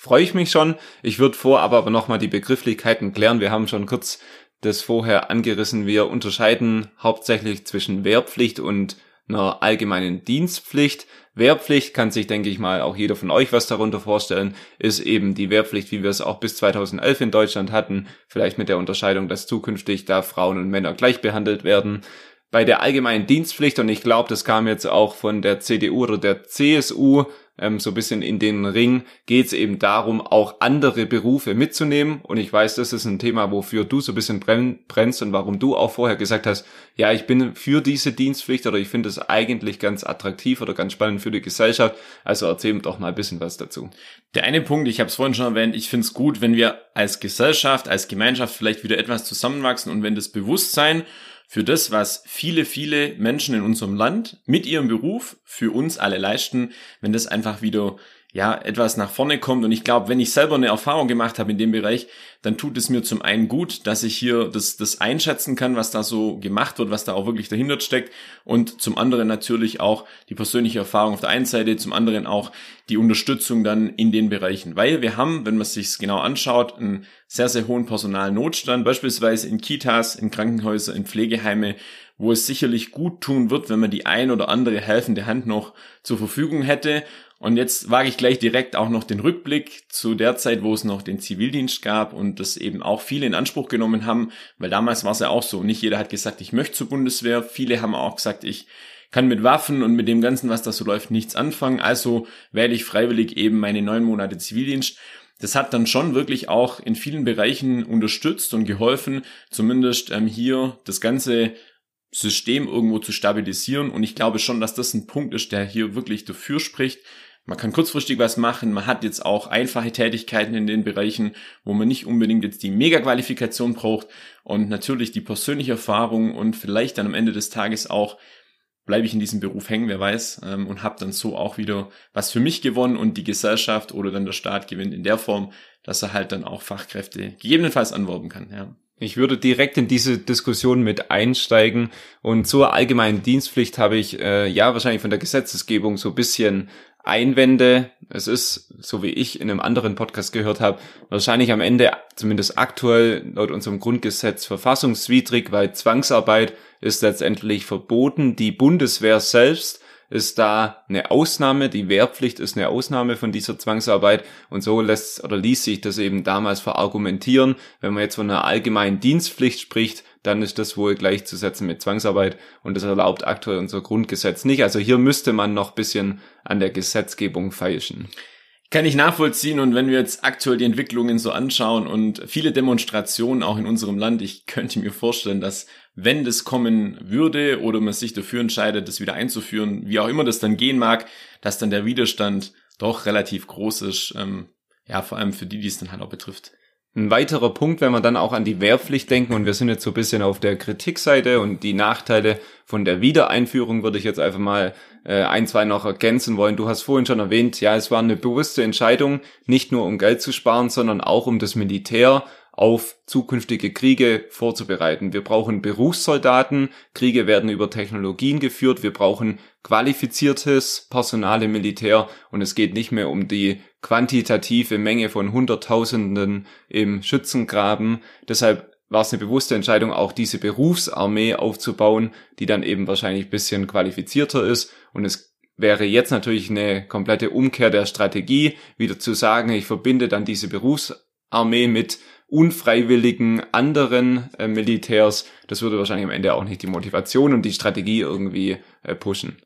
freue 0.00 0.22
ich 0.22 0.32
mich 0.32 0.50
schon. 0.50 0.76
Ich 1.02 1.18
würde 1.18 1.36
vorab 1.36 1.72
aber 1.74 1.90
nochmal 1.90 2.18
die 2.18 2.26
Begrifflichkeiten 2.26 3.12
klären. 3.12 3.40
Wir 3.40 3.50
haben 3.50 3.68
schon 3.68 3.84
kurz 3.84 4.18
das 4.60 4.82
vorher 4.82 5.30
angerissen. 5.30 5.86
Wir 5.86 6.08
unterscheiden 6.08 6.88
hauptsächlich 7.02 7.66
zwischen 7.66 8.04
Wehrpflicht 8.04 8.60
und 8.60 8.96
einer 9.28 9.62
allgemeinen 9.62 10.24
Dienstpflicht. 10.24 11.06
Wehrpflicht 11.34 11.94
kann 11.94 12.10
sich, 12.10 12.26
denke 12.26 12.48
ich 12.48 12.58
mal, 12.58 12.82
auch 12.82 12.96
jeder 12.96 13.16
von 13.16 13.30
euch 13.30 13.52
was 13.52 13.66
darunter 13.66 14.00
vorstellen, 14.00 14.54
ist 14.78 15.00
eben 15.00 15.34
die 15.34 15.48
Wehrpflicht, 15.48 15.92
wie 15.92 16.02
wir 16.02 16.10
es 16.10 16.20
auch 16.20 16.40
bis 16.40 16.56
2011 16.56 17.20
in 17.20 17.30
Deutschland 17.30 17.72
hatten, 17.72 18.08
vielleicht 18.26 18.58
mit 18.58 18.68
der 18.68 18.78
Unterscheidung, 18.78 19.28
dass 19.28 19.46
zukünftig 19.46 20.04
da 20.04 20.22
Frauen 20.22 20.58
und 20.58 20.70
Männer 20.70 20.92
gleich 20.92 21.20
behandelt 21.20 21.64
werden. 21.64 22.02
Bei 22.50 22.64
der 22.64 22.82
allgemeinen 22.82 23.26
Dienstpflicht, 23.26 23.78
und 23.78 23.88
ich 23.88 24.02
glaube, 24.02 24.28
das 24.28 24.44
kam 24.44 24.66
jetzt 24.66 24.86
auch 24.86 25.14
von 25.14 25.40
der 25.40 25.60
CDU 25.60 26.02
oder 26.02 26.18
der 26.18 26.42
CSU, 26.42 27.26
ähm, 27.60 27.78
so 27.78 27.90
ein 27.90 27.94
bisschen 27.94 28.22
in 28.22 28.38
den 28.38 28.64
Ring, 28.64 29.02
geht 29.26 29.46
es 29.46 29.52
eben 29.52 29.78
darum, 29.78 30.20
auch 30.20 30.56
andere 30.60 31.06
Berufe 31.06 31.54
mitzunehmen. 31.54 32.20
Und 32.22 32.38
ich 32.38 32.52
weiß, 32.52 32.74
das 32.74 32.92
ist 32.92 33.04
ein 33.04 33.18
Thema, 33.18 33.52
wofür 33.52 33.84
du 33.84 34.00
so 34.00 34.12
ein 34.12 34.14
bisschen 34.14 34.40
brennst 34.40 35.22
und 35.22 35.32
warum 35.32 35.58
du 35.58 35.76
auch 35.76 35.92
vorher 35.92 36.16
gesagt 36.16 36.46
hast, 36.46 36.66
ja, 36.96 37.12
ich 37.12 37.26
bin 37.26 37.54
für 37.54 37.80
diese 37.80 38.12
Dienstpflicht 38.12 38.66
oder 38.66 38.78
ich 38.78 38.88
finde 38.88 39.08
es 39.08 39.18
eigentlich 39.18 39.78
ganz 39.78 40.02
attraktiv 40.04 40.60
oder 40.60 40.74
ganz 40.74 40.92
spannend 40.94 41.20
für 41.20 41.30
die 41.30 41.40
Gesellschaft. 41.40 41.94
Also 42.24 42.46
erzähl 42.46 42.78
doch 42.80 42.98
mal 42.98 43.08
ein 43.08 43.14
bisschen 43.14 43.40
was 43.40 43.56
dazu. 43.56 43.90
Der 44.34 44.44
eine 44.44 44.62
Punkt, 44.62 44.88
ich 44.88 45.00
habe 45.00 45.08
es 45.08 45.16
vorhin 45.16 45.34
schon 45.34 45.46
erwähnt, 45.46 45.76
ich 45.76 45.88
finde 45.88 46.04
es 46.06 46.14
gut, 46.14 46.40
wenn 46.40 46.54
wir 46.54 46.80
als 46.94 47.20
Gesellschaft, 47.20 47.88
als 47.88 48.08
Gemeinschaft 48.08 48.54
vielleicht 48.54 48.84
wieder 48.84 48.98
etwas 48.98 49.24
zusammenwachsen 49.24 49.92
und 49.92 50.02
wenn 50.02 50.14
das 50.14 50.28
Bewusstsein 50.28 51.04
für 51.52 51.64
das, 51.64 51.90
was 51.90 52.22
viele, 52.28 52.64
viele 52.64 53.14
Menschen 53.14 53.56
in 53.56 53.62
unserem 53.62 53.96
Land 53.96 54.36
mit 54.46 54.66
ihrem 54.66 54.86
Beruf 54.86 55.36
für 55.42 55.74
uns 55.74 55.98
alle 55.98 56.16
leisten, 56.16 56.70
wenn 57.00 57.12
das 57.12 57.26
einfach 57.26 57.60
wieder 57.60 57.96
ja, 58.32 58.56
etwas 58.56 58.96
nach 58.96 59.10
vorne 59.10 59.40
kommt. 59.40 59.64
Und 59.64 59.72
ich 59.72 59.82
glaube, 59.82 60.06
wenn 60.06 60.20
ich 60.20 60.30
selber 60.32 60.54
eine 60.54 60.68
Erfahrung 60.68 61.08
gemacht 61.08 61.40
habe 61.40 61.50
in 61.50 61.58
dem 61.58 61.72
Bereich, 61.72 62.06
dann 62.42 62.56
tut 62.56 62.78
es 62.78 62.88
mir 62.88 63.02
zum 63.02 63.20
einen 63.20 63.48
gut, 63.48 63.86
dass 63.86 64.02
ich 64.02 64.16
hier 64.16 64.48
das, 64.48 64.78
das 64.78 65.00
einschätzen 65.00 65.56
kann, 65.56 65.76
was 65.76 65.90
da 65.90 66.02
so 66.02 66.38
gemacht 66.38 66.78
wird, 66.78 66.90
was 66.90 67.04
da 67.04 67.12
auch 67.12 67.26
wirklich 67.26 67.48
dahinter 67.48 67.78
steckt. 67.80 68.12
Und 68.44 68.80
zum 68.80 68.96
anderen 68.96 69.28
natürlich 69.28 69.80
auch 69.80 70.06
die 70.30 70.34
persönliche 70.34 70.78
Erfahrung 70.78 71.14
auf 71.14 71.20
der 71.20 71.28
einen 71.28 71.44
Seite, 71.44 71.76
zum 71.76 71.92
anderen 71.92 72.26
auch 72.26 72.50
die 72.88 72.96
Unterstützung 72.96 73.62
dann 73.62 73.90
in 73.90 74.10
den 74.10 74.30
Bereichen. 74.30 74.74
Weil 74.74 75.02
wir 75.02 75.18
haben, 75.18 75.44
wenn 75.44 75.56
man 75.56 75.62
es 75.62 75.74
sich 75.74 75.98
genau 75.98 76.18
anschaut, 76.18 76.78
einen 76.78 77.06
sehr, 77.26 77.50
sehr 77.50 77.66
hohen 77.66 77.84
Personalnotstand, 77.84 78.84
beispielsweise 78.84 79.46
in 79.46 79.60
Kitas, 79.60 80.16
in 80.16 80.30
Krankenhäuser, 80.30 80.94
in 80.94 81.04
Pflegeheime, 81.04 81.76
wo 82.20 82.32
es 82.32 82.46
sicherlich 82.46 82.90
gut 82.90 83.22
tun 83.22 83.50
wird, 83.50 83.70
wenn 83.70 83.80
man 83.80 83.90
die 83.90 84.06
ein 84.06 84.30
oder 84.30 84.48
andere 84.48 84.80
helfende 84.80 85.26
Hand 85.26 85.46
noch 85.46 85.74
zur 86.02 86.18
Verfügung 86.18 86.62
hätte. 86.62 87.02
Und 87.38 87.56
jetzt 87.56 87.90
wage 87.90 88.10
ich 88.10 88.18
gleich 88.18 88.38
direkt 88.38 88.76
auch 88.76 88.90
noch 88.90 89.02
den 89.02 89.20
Rückblick 89.20 89.84
zu 89.88 90.14
der 90.14 90.36
Zeit, 90.36 90.62
wo 90.62 90.74
es 90.74 90.84
noch 90.84 91.00
den 91.00 91.20
Zivildienst 91.20 91.80
gab 91.80 92.12
und 92.12 92.29
das 92.36 92.56
eben 92.56 92.82
auch 92.82 93.00
viele 93.00 93.26
in 93.26 93.34
Anspruch 93.34 93.68
genommen 93.68 94.06
haben, 94.06 94.30
weil 94.58 94.70
damals 94.70 95.04
war 95.04 95.12
es 95.12 95.18
ja 95.18 95.28
auch 95.28 95.42
so. 95.42 95.62
Nicht 95.62 95.82
jeder 95.82 95.98
hat 95.98 96.10
gesagt, 96.10 96.40
ich 96.40 96.52
möchte 96.52 96.74
zur 96.74 96.88
Bundeswehr. 96.88 97.42
Viele 97.42 97.82
haben 97.82 97.94
auch 97.94 98.16
gesagt, 98.16 98.44
ich 98.44 98.66
kann 99.10 99.26
mit 99.26 99.42
Waffen 99.42 99.82
und 99.82 99.94
mit 99.94 100.06
dem 100.06 100.20
Ganzen, 100.20 100.50
was 100.50 100.62
da 100.62 100.72
so 100.72 100.84
läuft, 100.84 101.10
nichts 101.10 101.34
anfangen. 101.34 101.80
Also 101.80 102.26
wähle 102.52 102.74
ich 102.74 102.84
freiwillig 102.84 103.36
eben 103.36 103.58
meine 103.58 103.82
neun 103.82 104.04
Monate 104.04 104.38
Zivildienst. 104.38 104.98
Das 105.40 105.54
hat 105.54 105.72
dann 105.72 105.86
schon 105.86 106.14
wirklich 106.14 106.48
auch 106.48 106.80
in 106.80 106.94
vielen 106.94 107.24
Bereichen 107.24 107.84
unterstützt 107.84 108.54
und 108.54 108.66
geholfen, 108.66 109.22
zumindest 109.50 110.10
ähm, 110.10 110.26
hier 110.26 110.78
das 110.84 111.00
ganze 111.00 111.54
System 112.12 112.68
irgendwo 112.68 112.98
zu 112.98 113.12
stabilisieren. 113.12 113.90
Und 113.90 114.02
ich 114.02 114.14
glaube 114.14 114.38
schon, 114.38 114.60
dass 114.60 114.74
das 114.74 114.94
ein 114.94 115.06
Punkt 115.06 115.34
ist, 115.34 115.50
der 115.52 115.64
hier 115.64 115.94
wirklich 115.94 116.24
dafür 116.24 116.60
spricht, 116.60 117.00
man 117.50 117.58
kann 117.58 117.72
kurzfristig 117.72 118.20
was 118.20 118.36
machen, 118.36 118.72
man 118.72 118.86
hat 118.86 119.02
jetzt 119.02 119.26
auch 119.26 119.48
einfache 119.48 119.90
Tätigkeiten 119.90 120.54
in 120.54 120.68
den 120.68 120.84
Bereichen, 120.84 121.32
wo 121.64 121.72
man 121.72 121.88
nicht 121.88 122.06
unbedingt 122.06 122.44
jetzt 122.44 122.62
die 122.62 122.70
Mega-Qualifikation 122.70 123.74
braucht 123.74 124.06
und 124.44 124.68
natürlich 124.68 125.10
die 125.10 125.20
persönliche 125.20 125.72
Erfahrung 125.72 126.36
und 126.36 126.54
vielleicht 126.54 126.96
dann 126.96 127.06
am 127.06 127.14
Ende 127.14 127.32
des 127.32 127.50
Tages 127.50 127.90
auch 127.90 128.18
bleibe 128.86 129.04
ich 129.04 129.14
in 129.14 129.20
diesem 129.20 129.40
Beruf 129.40 129.68
hängen, 129.68 129.88
wer 129.88 129.98
weiß, 129.98 130.42
ähm, 130.44 130.68
und 130.68 130.84
habe 130.84 130.94
dann 131.00 131.10
so 131.10 131.36
auch 131.36 131.58
wieder 131.58 131.88
was 132.12 132.30
für 132.30 132.38
mich 132.38 132.62
gewonnen 132.62 132.96
und 132.96 133.16
die 133.16 133.24
Gesellschaft 133.24 133.92
oder 133.92 134.12
dann 134.12 134.26
der 134.26 134.32
Staat 134.32 134.68
gewinnt 134.68 134.94
in 134.94 135.02
der 135.02 135.18
Form, 135.18 135.52
dass 135.82 136.02
er 136.04 136.12
halt 136.12 136.30
dann 136.30 136.44
auch 136.44 136.62
Fachkräfte 136.62 137.32
gegebenenfalls 137.32 137.92
anwerben 137.92 138.28
kann. 138.28 138.50
Ja. 138.52 138.76
Ich 139.02 139.16
würde 139.16 139.38
direkt 139.38 139.78
in 139.78 139.88
diese 139.88 140.18
Diskussion 140.18 140.82
mit 140.82 141.10
einsteigen 141.10 141.88
und 142.20 142.46
zur 142.46 142.74
allgemeinen 142.74 143.22
Dienstpflicht 143.22 143.78
habe 143.78 143.96
ich 143.96 144.20
äh, 144.20 144.46
ja 144.46 144.74
wahrscheinlich 144.74 145.00
von 145.00 145.08
der 145.08 145.18
Gesetzesgebung 145.18 145.96
so 145.96 146.12
bisschen 146.12 146.68
Einwände. 147.04 147.90
Es 148.08 148.26
ist, 148.26 148.74
so 148.80 149.02
wie 149.02 149.10
ich 149.10 149.40
in 149.40 149.50
einem 149.50 149.60
anderen 149.60 149.94
Podcast 149.94 150.32
gehört 150.32 150.60
habe, 150.60 150.78
wahrscheinlich 151.08 151.52
am 151.52 151.60
Ende, 151.60 151.92
zumindest 152.16 152.58
aktuell 152.58 153.24
laut 153.34 153.50
unserem 153.50 153.80
Grundgesetz, 153.80 154.46
verfassungswidrig, 154.46 155.52
weil 155.52 155.72
Zwangsarbeit 155.72 156.54
ist 156.80 157.02
letztendlich 157.02 157.66
verboten. 157.66 158.36
Die 158.36 158.52
Bundeswehr 158.52 159.20
selbst 159.20 159.80
ist 160.10 160.40
da 160.40 160.84
eine 160.88 161.12
Ausnahme, 161.12 161.68
die 161.68 161.88
Wehrpflicht 161.88 162.40
ist 162.40 162.56
eine 162.56 162.68
Ausnahme 162.68 163.16
von 163.16 163.30
dieser 163.30 163.58
Zwangsarbeit 163.58 164.24
und 164.50 164.62
so 164.62 164.80
lässt 164.80 165.22
oder 165.22 165.36
ließ 165.36 165.62
sich 165.62 165.80
das 165.80 165.98
eben 165.98 166.24
damals 166.24 166.58
verargumentieren. 166.58 167.54
Wenn 167.80 167.94
man 167.94 168.02
jetzt 168.02 168.16
von 168.16 168.28
einer 168.28 168.44
allgemeinen 168.44 168.98
Dienstpflicht 168.98 169.60
spricht, 169.60 170.02
dann 170.22 170.42
ist 170.42 170.58
das 170.58 170.76
wohl 170.76 170.94
gleichzusetzen 170.94 171.66
mit 171.66 171.80
Zwangsarbeit 171.80 172.36
und 172.62 172.74
das 172.74 172.82
erlaubt 172.82 173.26
aktuell 173.26 173.58
unser 173.58 173.80
Grundgesetz 173.80 174.44
nicht. 174.44 174.62
Also 174.62 174.78
hier 174.78 174.98
müsste 174.98 175.32
man 175.32 175.54
noch 175.54 175.72
bisschen 175.72 176.20
an 176.44 176.60
der 176.60 176.70
Gesetzgebung 176.70 177.52
feilschen. 177.52 178.08
Kann 178.72 178.84
ich 178.84 178.94
nachvollziehen 178.94 179.58
und 179.58 179.74
wenn 179.74 179.88
wir 179.88 179.98
jetzt 179.98 180.22
aktuell 180.24 180.56
die 180.56 180.64
Entwicklungen 180.64 181.18
so 181.18 181.32
anschauen 181.32 181.88
und 181.88 182.22
viele 182.26 182.52
Demonstrationen 182.52 183.42
auch 183.42 183.58
in 183.58 183.66
unserem 183.66 183.98
Land, 183.98 184.22
ich 184.22 184.46
könnte 184.46 184.78
mir 184.78 184.92
vorstellen, 184.92 185.40
dass 185.40 185.66
wenn 185.96 186.24
das 186.24 186.44
kommen 186.44 186.96
würde 187.02 187.62
oder 187.62 187.80
man 187.80 187.94
sich 187.94 188.12
dafür 188.12 188.40
entscheidet, 188.40 188.86
das 188.86 189.00
wieder 189.00 189.14
einzuführen, 189.14 189.82
wie 189.86 189.98
auch 189.98 190.06
immer 190.06 190.22
das 190.22 190.38
dann 190.38 190.56
gehen 190.56 190.78
mag, 190.78 191.06
dass 191.40 191.58
dann 191.58 191.70
der 191.70 191.84
Widerstand 191.84 192.52
doch 192.78 193.06
relativ 193.06 193.48
groß 193.48 193.82
ist, 193.82 194.14
ähm, 194.16 194.50
ja, 194.86 195.02
vor 195.02 195.18
allem 195.18 195.32
für 195.32 195.46
die, 195.46 195.58
die 195.58 195.68
es 195.68 195.78
dann 195.78 195.90
halt 195.90 196.00
auch 196.00 196.08
betrifft. 196.08 196.52
Ein 196.96 197.08
weiterer 197.08 197.54
Punkt, 197.54 197.80
wenn 197.80 197.92
wir 197.92 198.00
dann 198.00 198.16
auch 198.16 198.32
an 198.32 198.44
die 198.44 198.60
Wehrpflicht 198.60 199.08
denken, 199.10 199.32
und 199.34 199.46
wir 199.46 199.54
sind 199.54 199.68
jetzt 199.68 199.84
so 199.84 199.90
ein 199.90 199.94
bisschen 199.94 200.22
auf 200.22 200.40
der 200.40 200.56
Kritikseite 200.56 201.38
und 201.38 201.62
die 201.62 201.72
Nachteile 201.72 202.40
von 202.64 202.84
der 202.84 203.00
Wiedereinführung 203.00 203.84
würde 203.84 203.96
ich 203.96 204.02
jetzt 204.02 204.18
einfach 204.18 204.40
mal 204.40 204.74
äh, 205.04 205.22
ein, 205.22 205.46
zwei 205.46 205.64
noch 205.64 205.84
ergänzen 205.84 206.36
wollen. 206.36 206.56
Du 206.56 206.68
hast 206.68 206.82
vorhin 206.82 207.06
schon 207.06 207.20
erwähnt, 207.20 207.60
ja, 207.60 207.76
es 207.76 207.92
war 207.92 208.00
eine 208.00 208.16
bewusste 208.16 208.64
Entscheidung, 208.64 209.20
nicht 209.46 209.70
nur 209.70 209.84
um 209.84 209.98
Geld 209.98 210.20
zu 210.20 210.32
sparen, 210.32 210.68
sondern 210.68 211.00
auch 211.00 211.28
um 211.28 211.38
das 211.38 211.54
Militär 211.54 212.24
auf 212.52 212.96
zukünftige 213.06 213.72
Kriege 213.72 214.26
vorzubereiten. 214.30 215.12
Wir 215.12 215.22
brauchen 215.22 215.62
Berufssoldaten, 215.62 216.70
Kriege 216.94 217.26
werden 217.26 217.50
über 217.50 217.70
Technologien 217.70 218.40
geführt, 218.40 218.82
wir 218.82 218.92
brauchen 218.92 219.38
qualifiziertes 219.62 220.88
Personal 220.90 221.42
im 221.42 221.52
Militär 221.52 222.08
und 222.30 222.42
es 222.42 222.54
geht 222.54 222.74
nicht 222.74 222.92
mehr 222.92 223.08
um 223.08 223.28
die 223.28 223.60
quantitative 223.82 224.78
Menge 224.78 225.08
von 225.08 225.32
Hunderttausenden 225.32 226.46
im 226.68 227.02
Schützengraben. 227.02 228.02
Deshalb 228.28 228.70
war 228.88 229.02
es 229.02 229.12
eine 229.12 229.20
bewusste 229.20 229.54
Entscheidung, 229.54 229.92
auch 229.92 230.12
diese 230.12 230.38
Berufsarmee 230.38 231.34
aufzubauen, 231.34 232.10
die 232.38 232.46
dann 232.46 232.62
eben 232.62 232.86
wahrscheinlich 232.86 233.26
ein 233.26 233.30
bisschen 233.30 233.66
qualifizierter 233.66 234.44
ist 234.44 234.72
und 234.92 235.04
es 235.04 235.30
wäre 235.60 235.84
jetzt 235.84 236.10
natürlich 236.10 236.50
eine 236.50 236.86
komplette 236.86 237.30
Umkehr 237.30 237.70
der 237.70 237.86
Strategie, 237.86 238.56
wieder 238.76 238.98
zu 238.98 239.14
sagen, 239.14 239.50
ich 239.50 239.66
verbinde 239.66 240.08
dann 240.08 240.24
diese 240.24 240.48
Berufsarmee 240.48 241.68
mit 241.68 241.98
unfreiwilligen 242.30 243.42
anderen 243.52 244.30
äh, 244.38 244.48
Militärs, 244.48 245.26
das 245.48 245.62
würde 245.62 245.78
wahrscheinlich 245.78 246.06
am 246.06 246.12
Ende 246.12 246.34
auch 246.34 246.44
nicht 246.44 246.62
die 246.62 246.66
Motivation 246.66 247.34
und 247.34 247.42
die 247.42 247.52
Strategie 247.52 248.00
irgendwie 248.00 248.58
äh, 248.82 248.94
pushen. 248.94 249.36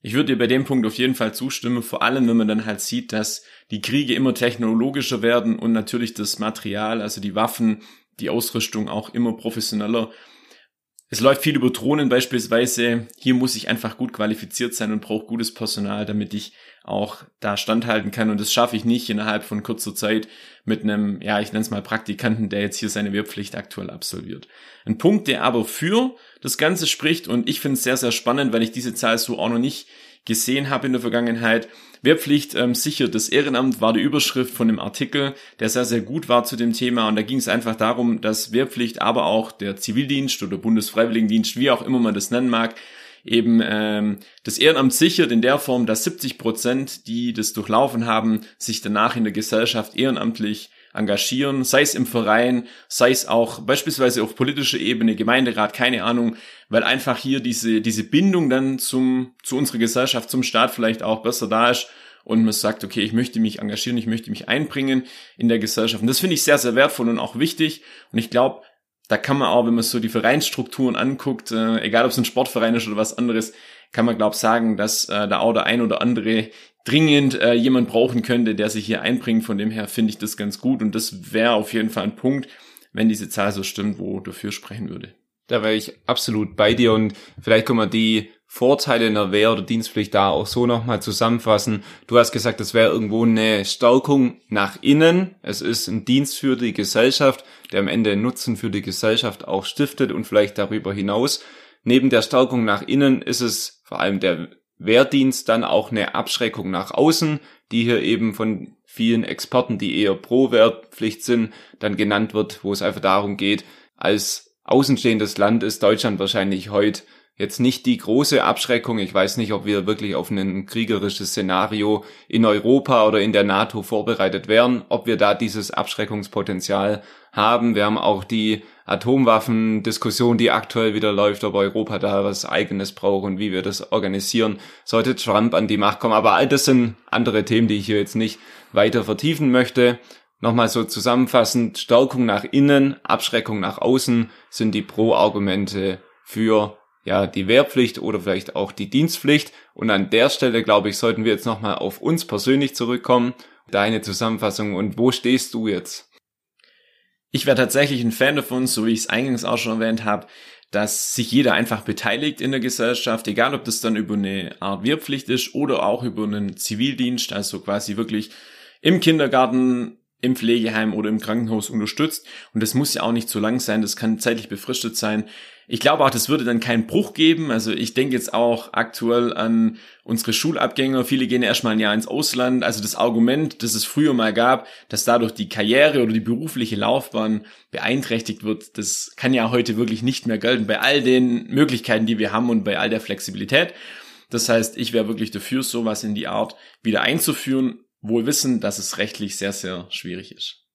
Ich 0.00 0.14
würde 0.14 0.32
dir 0.32 0.38
bei 0.38 0.46
dem 0.46 0.64
Punkt 0.64 0.86
auf 0.86 0.94
jeden 0.94 1.16
Fall 1.16 1.34
zustimmen, 1.34 1.82
vor 1.82 2.02
allem 2.02 2.28
wenn 2.28 2.36
man 2.36 2.48
dann 2.48 2.66
halt 2.66 2.80
sieht, 2.80 3.12
dass 3.12 3.44
die 3.72 3.80
Kriege 3.80 4.14
immer 4.14 4.32
technologischer 4.32 5.22
werden 5.22 5.58
und 5.58 5.72
natürlich 5.72 6.14
das 6.14 6.38
Material, 6.38 7.02
also 7.02 7.20
die 7.20 7.34
Waffen, 7.34 7.82
die 8.20 8.30
Ausrüstung 8.30 8.88
auch 8.88 9.12
immer 9.12 9.36
professioneller 9.36 10.10
es 11.10 11.20
läuft 11.20 11.42
viel 11.42 11.56
über 11.56 11.70
Drohnen 11.70 12.10
beispielsweise. 12.10 13.08
Hier 13.16 13.34
muss 13.34 13.56
ich 13.56 13.68
einfach 13.68 13.96
gut 13.96 14.12
qualifiziert 14.12 14.74
sein 14.74 14.92
und 14.92 15.00
brauche 15.00 15.26
gutes 15.26 15.54
Personal, 15.54 16.04
damit 16.04 16.34
ich 16.34 16.52
auch 16.88 17.18
da 17.40 17.56
standhalten 17.56 18.10
kann. 18.10 18.30
Und 18.30 18.40
das 18.40 18.52
schaffe 18.52 18.76
ich 18.76 18.84
nicht 18.84 19.08
innerhalb 19.10 19.44
von 19.44 19.62
kurzer 19.62 19.94
Zeit 19.94 20.28
mit 20.64 20.82
einem, 20.82 21.20
ja, 21.20 21.40
ich 21.40 21.52
nenne 21.52 21.62
es 21.62 21.70
mal 21.70 21.82
Praktikanten, 21.82 22.48
der 22.48 22.60
jetzt 22.60 22.78
hier 22.78 22.88
seine 22.88 23.12
Wehrpflicht 23.12 23.56
aktuell 23.56 23.90
absolviert. 23.90 24.48
Ein 24.84 24.98
Punkt, 24.98 25.28
der 25.28 25.42
aber 25.42 25.64
für 25.64 26.16
das 26.40 26.58
Ganze 26.58 26.86
spricht 26.86 27.28
und 27.28 27.48
ich 27.48 27.60
finde 27.60 27.74
es 27.74 27.82
sehr, 27.82 27.96
sehr 27.96 28.12
spannend, 28.12 28.52
weil 28.52 28.62
ich 28.62 28.72
diese 28.72 28.94
Zahl 28.94 29.18
so 29.18 29.38
auch 29.38 29.48
noch 29.48 29.58
nicht 29.58 29.88
gesehen 30.24 30.68
habe 30.68 30.86
in 30.86 30.92
der 30.92 31.00
Vergangenheit. 31.00 31.68
Wehrpflicht 32.02 32.54
ähm, 32.54 32.74
sichert 32.74 33.14
das 33.14 33.28
Ehrenamt 33.28 33.80
war 33.80 33.92
die 33.92 34.00
Überschrift 34.00 34.54
von 34.54 34.68
dem 34.68 34.78
Artikel, 34.78 35.34
der 35.58 35.68
sehr, 35.68 35.84
sehr 35.84 36.00
gut 36.00 36.28
war 36.28 36.44
zu 36.44 36.54
dem 36.54 36.72
Thema. 36.72 37.08
Und 37.08 37.16
da 37.16 37.22
ging 37.22 37.38
es 37.38 37.48
einfach 37.48 37.74
darum, 37.74 38.20
dass 38.20 38.52
Wehrpflicht, 38.52 39.02
aber 39.02 39.26
auch 39.26 39.50
der 39.50 39.76
Zivildienst 39.76 40.42
oder 40.42 40.58
Bundesfreiwilligendienst, 40.58 41.56
wie 41.56 41.70
auch 41.70 41.82
immer 41.82 41.98
man 41.98 42.14
das 42.14 42.30
nennen 42.30 42.50
mag, 42.50 42.76
eben 43.28 43.60
ähm, 43.62 44.18
das 44.44 44.58
Ehrenamt 44.58 44.92
sichert 44.92 45.30
in 45.30 45.42
der 45.42 45.58
Form, 45.58 45.86
dass 45.86 46.04
70 46.04 46.38
Prozent, 46.38 47.06
die 47.06 47.32
das 47.32 47.52
durchlaufen 47.52 48.06
haben, 48.06 48.40
sich 48.58 48.80
danach 48.80 49.16
in 49.16 49.24
der 49.24 49.32
Gesellschaft 49.32 49.96
ehrenamtlich 49.96 50.70
engagieren, 50.94 51.64
sei 51.64 51.82
es 51.82 51.94
im 51.94 52.06
Verein, 52.06 52.66
sei 52.88 53.10
es 53.10 53.26
auch 53.26 53.60
beispielsweise 53.60 54.22
auf 54.22 54.34
politischer 54.34 54.78
Ebene, 54.78 55.14
Gemeinderat, 55.14 55.72
keine 55.72 56.02
Ahnung, 56.02 56.36
weil 56.68 56.82
einfach 56.82 57.18
hier 57.18 57.40
diese, 57.40 57.80
diese 57.80 58.04
Bindung 58.04 58.50
dann 58.50 58.78
zum, 58.78 59.34
zu 59.42 59.56
unserer 59.56 59.78
Gesellschaft, 59.78 60.30
zum 60.30 60.42
Staat 60.42 60.72
vielleicht 60.72 61.02
auch 61.02 61.22
besser 61.22 61.46
da 61.46 61.70
ist 61.70 61.88
und 62.24 62.44
man 62.44 62.52
sagt, 62.52 62.84
okay, 62.84 63.00
ich 63.00 63.14
möchte 63.14 63.40
mich 63.40 63.60
engagieren, 63.60 63.96
ich 63.96 64.06
möchte 64.06 64.30
mich 64.30 64.48
einbringen 64.48 65.04
in 65.38 65.48
der 65.48 65.58
Gesellschaft. 65.58 66.02
Und 66.02 66.08
das 66.08 66.20
finde 66.20 66.34
ich 66.34 66.42
sehr, 66.42 66.58
sehr 66.58 66.74
wertvoll 66.74 67.08
und 67.08 67.18
auch 67.18 67.38
wichtig. 67.38 67.82
Und 68.12 68.18
ich 68.18 68.28
glaube, 68.28 68.62
da 69.08 69.16
kann 69.16 69.38
man 69.38 69.48
auch, 69.48 69.66
wenn 69.66 69.74
man 69.74 69.82
so 69.82 70.00
die 70.00 70.10
Vereinsstrukturen 70.10 70.94
anguckt, 70.94 71.50
äh, 71.50 71.80
egal 71.80 72.04
ob 72.04 72.10
es 72.10 72.18
ein 72.18 72.26
Sportverein 72.26 72.74
ist 72.74 72.86
oder 72.86 72.96
was 72.96 73.16
anderes, 73.16 73.52
kann 73.90 74.04
man 74.04 74.18
glaube 74.18 74.36
sagen, 74.36 74.76
dass 74.76 75.08
äh, 75.08 75.26
da 75.26 75.38
auch 75.40 75.54
der 75.54 75.64
ein 75.64 75.80
oder 75.80 76.02
andere 76.02 76.50
dringend 76.84 77.40
äh, 77.40 77.54
jemand 77.54 77.88
brauchen 77.88 78.22
könnte, 78.22 78.54
der 78.54 78.68
sich 78.68 78.86
hier 78.86 79.02
einbringt. 79.02 79.44
Von 79.44 79.58
dem 79.58 79.70
her 79.70 79.88
finde 79.88 80.10
ich 80.10 80.18
das 80.18 80.36
ganz 80.36 80.60
gut 80.60 80.82
und 80.82 80.94
das 80.94 81.32
wäre 81.32 81.52
auf 81.52 81.72
jeden 81.72 81.90
Fall 81.90 82.04
ein 82.04 82.16
Punkt, 82.16 82.48
wenn 82.92 83.08
diese 83.08 83.28
Zahl 83.28 83.52
so 83.52 83.62
stimmt, 83.62 83.98
wo 83.98 84.20
dafür 84.20 84.52
sprechen 84.52 84.90
würde. 84.90 85.14
Da 85.46 85.62
wäre 85.62 85.74
ich 85.74 85.94
absolut 86.06 86.56
bei 86.56 86.74
dir 86.74 86.92
und 86.92 87.14
vielleicht 87.40 87.66
können 87.66 87.78
wir 87.78 87.86
die 87.86 88.30
Vorteile 88.50 89.06
einer 89.06 89.30
Wehr- 89.30 89.52
oder 89.52 89.60
Dienstpflicht 89.60 90.14
da 90.14 90.30
auch 90.30 90.46
so 90.46 90.66
nochmal 90.66 91.02
zusammenfassen. 91.02 91.84
Du 92.06 92.18
hast 92.18 92.32
gesagt, 92.32 92.62
es 92.62 92.72
wäre 92.72 92.90
irgendwo 92.90 93.24
eine 93.24 93.66
Stärkung 93.66 94.40
nach 94.48 94.78
innen. 94.80 95.36
Es 95.42 95.60
ist 95.60 95.86
ein 95.86 96.06
Dienst 96.06 96.38
für 96.38 96.56
die 96.56 96.72
Gesellschaft, 96.72 97.44
der 97.72 97.80
am 97.80 97.88
Ende 97.88 98.16
Nutzen 98.16 98.56
für 98.56 98.70
die 98.70 98.80
Gesellschaft 98.80 99.46
auch 99.46 99.66
stiftet 99.66 100.12
und 100.12 100.24
vielleicht 100.24 100.56
darüber 100.56 100.94
hinaus. 100.94 101.44
Neben 101.84 102.08
der 102.08 102.22
Stärkung 102.22 102.64
nach 102.64 102.80
innen 102.80 103.20
ist 103.20 103.42
es 103.42 103.82
vor 103.84 104.00
allem 104.00 104.18
der 104.18 104.48
Wehrdienst 104.78 105.48
dann 105.50 105.62
auch 105.62 105.90
eine 105.90 106.14
Abschreckung 106.14 106.70
nach 106.70 106.90
außen, 106.90 107.40
die 107.70 107.84
hier 107.84 108.00
eben 108.00 108.32
von 108.32 108.76
vielen 108.84 109.24
Experten, 109.24 109.76
die 109.76 110.00
eher 110.00 110.14
pro 110.14 110.50
Wehrpflicht 110.50 111.22
sind, 111.22 111.52
dann 111.80 111.96
genannt 111.96 112.32
wird, 112.32 112.64
wo 112.64 112.72
es 112.72 112.80
einfach 112.80 113.02
darum 113.02 113.36
geht, 113.36 113.64
als 113.96 114.56
außenstehendes 114.64 115.36
Land 115.36 115.62
ist 115.62 115.82
Deutschland 115.82 116.18
wahrscheinlich 116.18 116.70
heute 116.70 117.02
jetzt 117.38 117.60
nicht 117.60 117.86
die 117.86 117.96
große 117.96 118.42
Abschreckung. 118.42 118.98
Ich 118.98 119.14
weiß 119.14 119.36
nicht, 119.36 119.52
ob 119.52 119.64
wir 119.64 119.86
wirklich 119.86 120.16
auf 120.16 120.30
ein 120.30 120.66
kriegerisches 120.66 121.30
Szenario 121.30 122.04
in 122.26 122.44
Europa 122.44 123.06
oder 123.06 123.20
in 123.20 123.32
der 123.32 123.44
NATO 123.44 123.82
vorbereitet 123.82 124.48
wären, 124.48 124.84
ob 124.88 125.06
wir 125.06 125.16
da 125.16 125.34
dieses 125.34 125.70
Abschreckungspotenzial 125.70 127.02
haben. 127.32 127.76
Wir 127.76 127.84
haben 127.84 127.96
auch 127.96 128.24
die 128.24 128.62
Atomwaffendiskussion, 128.86 130.36
die 130.36 130.50
aktuell 130.50 130.94
wieder 130.94 131.12
läuft, 131.12 131.44
ob 131.44 131.54
Europa 131.54 132.00
da 132.00 132.24
was 132.24 132.44
eigenes 132.44 132.92
braucht 132.92 133.24
und 133.24 133.38
wie 133.38 133.52
wir 133.52 133.62
das 133.62 133.92
organisieren, 133.92 134.58
sollte 134.84 135.14
Trump 135.14 135.54
an 135.54 135.68
die 135.68 135.76
Macht 135.76 136.00
kommen. 136.00 136.14
Aber 136.14 136.32
all 136.32 136.48
das 136.48 136.64
sind 136.64 136.96
andere 137.10 137.44
Themen, 137.44 137.68
die 137.68 137.76
ich 137.76 137.86
hier 137.86 137.98
jetzt 137.98 138.16
nicht 138.16 138.40
weiter 138.72 139.04
vertiefen 139.04 139.52
möchte. 139.52 140.00
Nochmal 140.40 140.68
so 140.68 140.84
zusammenfassend, 140.84 141.78
Stärkung 141.78 142.24
nach 142.24 142.44
innen, 142.44 142.96
Abschreckung 143.04 143.60
nach 143.60 143.78
außen 143.78 144.30
sind 144.50 144.72
die 144.72 144.82
Pro-Argumente 144.82 146.00
für 146.24 146.77
ja, 147.08 147.26
die 147.26 147.48
Wehrpflicht 147.48 147.98
oder 148.00 148.20
vielleicht 148.20 148.54
auch 148.54 148.70
die 148.70 148.90
Dienstpflicht. 148.90 149.52
Und 149.72 149.88
an 149.88 150.10
der 150.10 150.28
Stelle, 150.28 150.62
glaube 150.62 150.90
ich, 150.90 150.98
sollten 150.98 151.24
wir 151.24 151.32
jetzt 151.32 151.46
nochmal 151.46 151.76
auf 151.76 152.02
uns 152.02 152.26
persönlich 152.26 152.74
zurückkommen. 152.74 153.32
Deine 153.70 154.02
Zusammenfassung 154.02 154.74
und 154.74 154.98
wo 154.98 155.10
stehst 155.10 155.54
du 155.54 155.68
jetzt? 155.68 156.10
Ich 157.30 157.46
wäre 157.46 157.56
tatsächlich 157.56 158.02
ein 158.02 158.12
Fan 158.12 158.36
davon, 158.36 158.66
so 158.66 158.84
wie 158.84 158.92
ich 158.92 159.00
es 159.00 159.08
eingangs 159.08 159.44
auch 159.44 159.56
schon 159.56 159.80
erwähnt 159.80 160.04
habe, 160.04 160.26
dass 160.70 161.14
sich 161.14 161.32
jeder 161.32 161.54
einfach 161.54 161.80
beteiligt 161.80 162.42
in 162.42 162.50
der 162.50 162.60
Gesellschaft, 162.60 163.26
egal 163.26 163.54
ob 163.54 163.64
das 163.64 163.80
dann 163.80 163.96
über 163.96 164.12
eine 164.12 164.56
Art 164.60 164.84
Wehrpflicht 164.84 165.30
ist 165.30 165.54
oder 165.54 165.84
auch 165.84 166.02
über 166.02 166.24
einen 166.24 166.58
Zivildienst, 166.58 167.32
also 167.32 167.60
quasi 167.60 167.96
wirklich 167.96 168.30
im 168.82 169.00
Kindergarten 169.00 169.96
im 170.20 170.36
Pflegeheim 170.36 170.92
oder 170.92 171.08
im 171.08 171.20
Krankenhaus 171.20 171.70
unterstützt. 171.70 172.26
Und 172.52 172.62
das 172.62 172.74
muss 172.74 172.92
ja 172.92 173.02
auch 173.02 173.12
nicht 173.12 173.30
so 173.30 173.40
lang 173.40 173.60
sein, 173.60 173.80
das 173.80 173.96
kann 173.96 174.18
zeitlich 174.18 174.50
befristet 174.50 174.96
sein. 174.96 175.24
Ich 175.70 175.80
glaube 175.80 176.02
auch, 176.02 176.08
das 176.08 176.30
würde 176.30 176.44
dann 176.44 176.60
keinen 176.60 176.86
Bruch 176.86 177.12
geben. 177.12 177.50
Also 177.50 177.72
ich 177.72 177.92
denke 177.92 178.14
jetzt 178.14 178.32
auch 178.32 178.72
aktuell 178.72 179.34
an 179.34 179.76
unsere 180.02 180.32
Schulabgänger. 180.32 181.04
Viele 181.04 181.26
gehen 181.26 181.42
erstmal 181.42 181.74
ein 181.74 181.78
Jahr 181.78 181.92
ins 181.92 182.08
Ausland. 182.08 182.64
Also 182.64 182.80
das 182.80 182.94
Argument, 182.94 183.62
das 183.62 183.74
es 183.74 183.84
früher 183.84 184.14
mal 184.14 184.32
gab, 184.32 184.66
dass 184.88 185.04
dadurch 185.04 185.32
die 185.32 185.50
Karriere 185.50 186.02
oder 186.02 186.14
die 186.14 186.20
berufliche 186.20 186.76
Laufbahn 186.76 187.44
beeinträchtigt 187.70 188.44
wird, 188.44 188.78
das 188.78 189.12
kann 189.16 189.34
ja 189.34 189.50
heute 189.50 189.76
wirklich 189.76 190.02
nicht 190.02 190.26
mehr 190.26 190.38
gelten 190.38 190.66
bei 190.66 190.80
all 190.80 191.02
den 191.02 191.48
Möglichkeiten, 191.48 192.06
die 192.06 192.18
wir 192.18 192.32
haben 192.32 192.48
und 192.48 192.64
bei 192.64 192.78
all 192.78 192.88
der 192.88 193.02
Flexibilität. 193.02 193.74
Das 194.30 194.48
heißt, 194.48 194.78
ich 194.78 194.94
wäre 194.94 195.06
wirklich 195.06 195.32
dafür, 195.32 195.62
sowas 195.62 196.02
in 196.02 196.14
die 196.14 196.28
Art 196.28 196.56
wieder 196.82 197.02
einzuführen, 197.02 197.84
wohl 198.00 198.24
wissen, 198.24 198.60
dass 198.60 198.78
es 198.78 198.96
rechtlich 198.96 199.36
sehr, 199.36 199.52
sehr 199.52 199.86
schwierig 199.90 200.32
ist. 200.32 200.67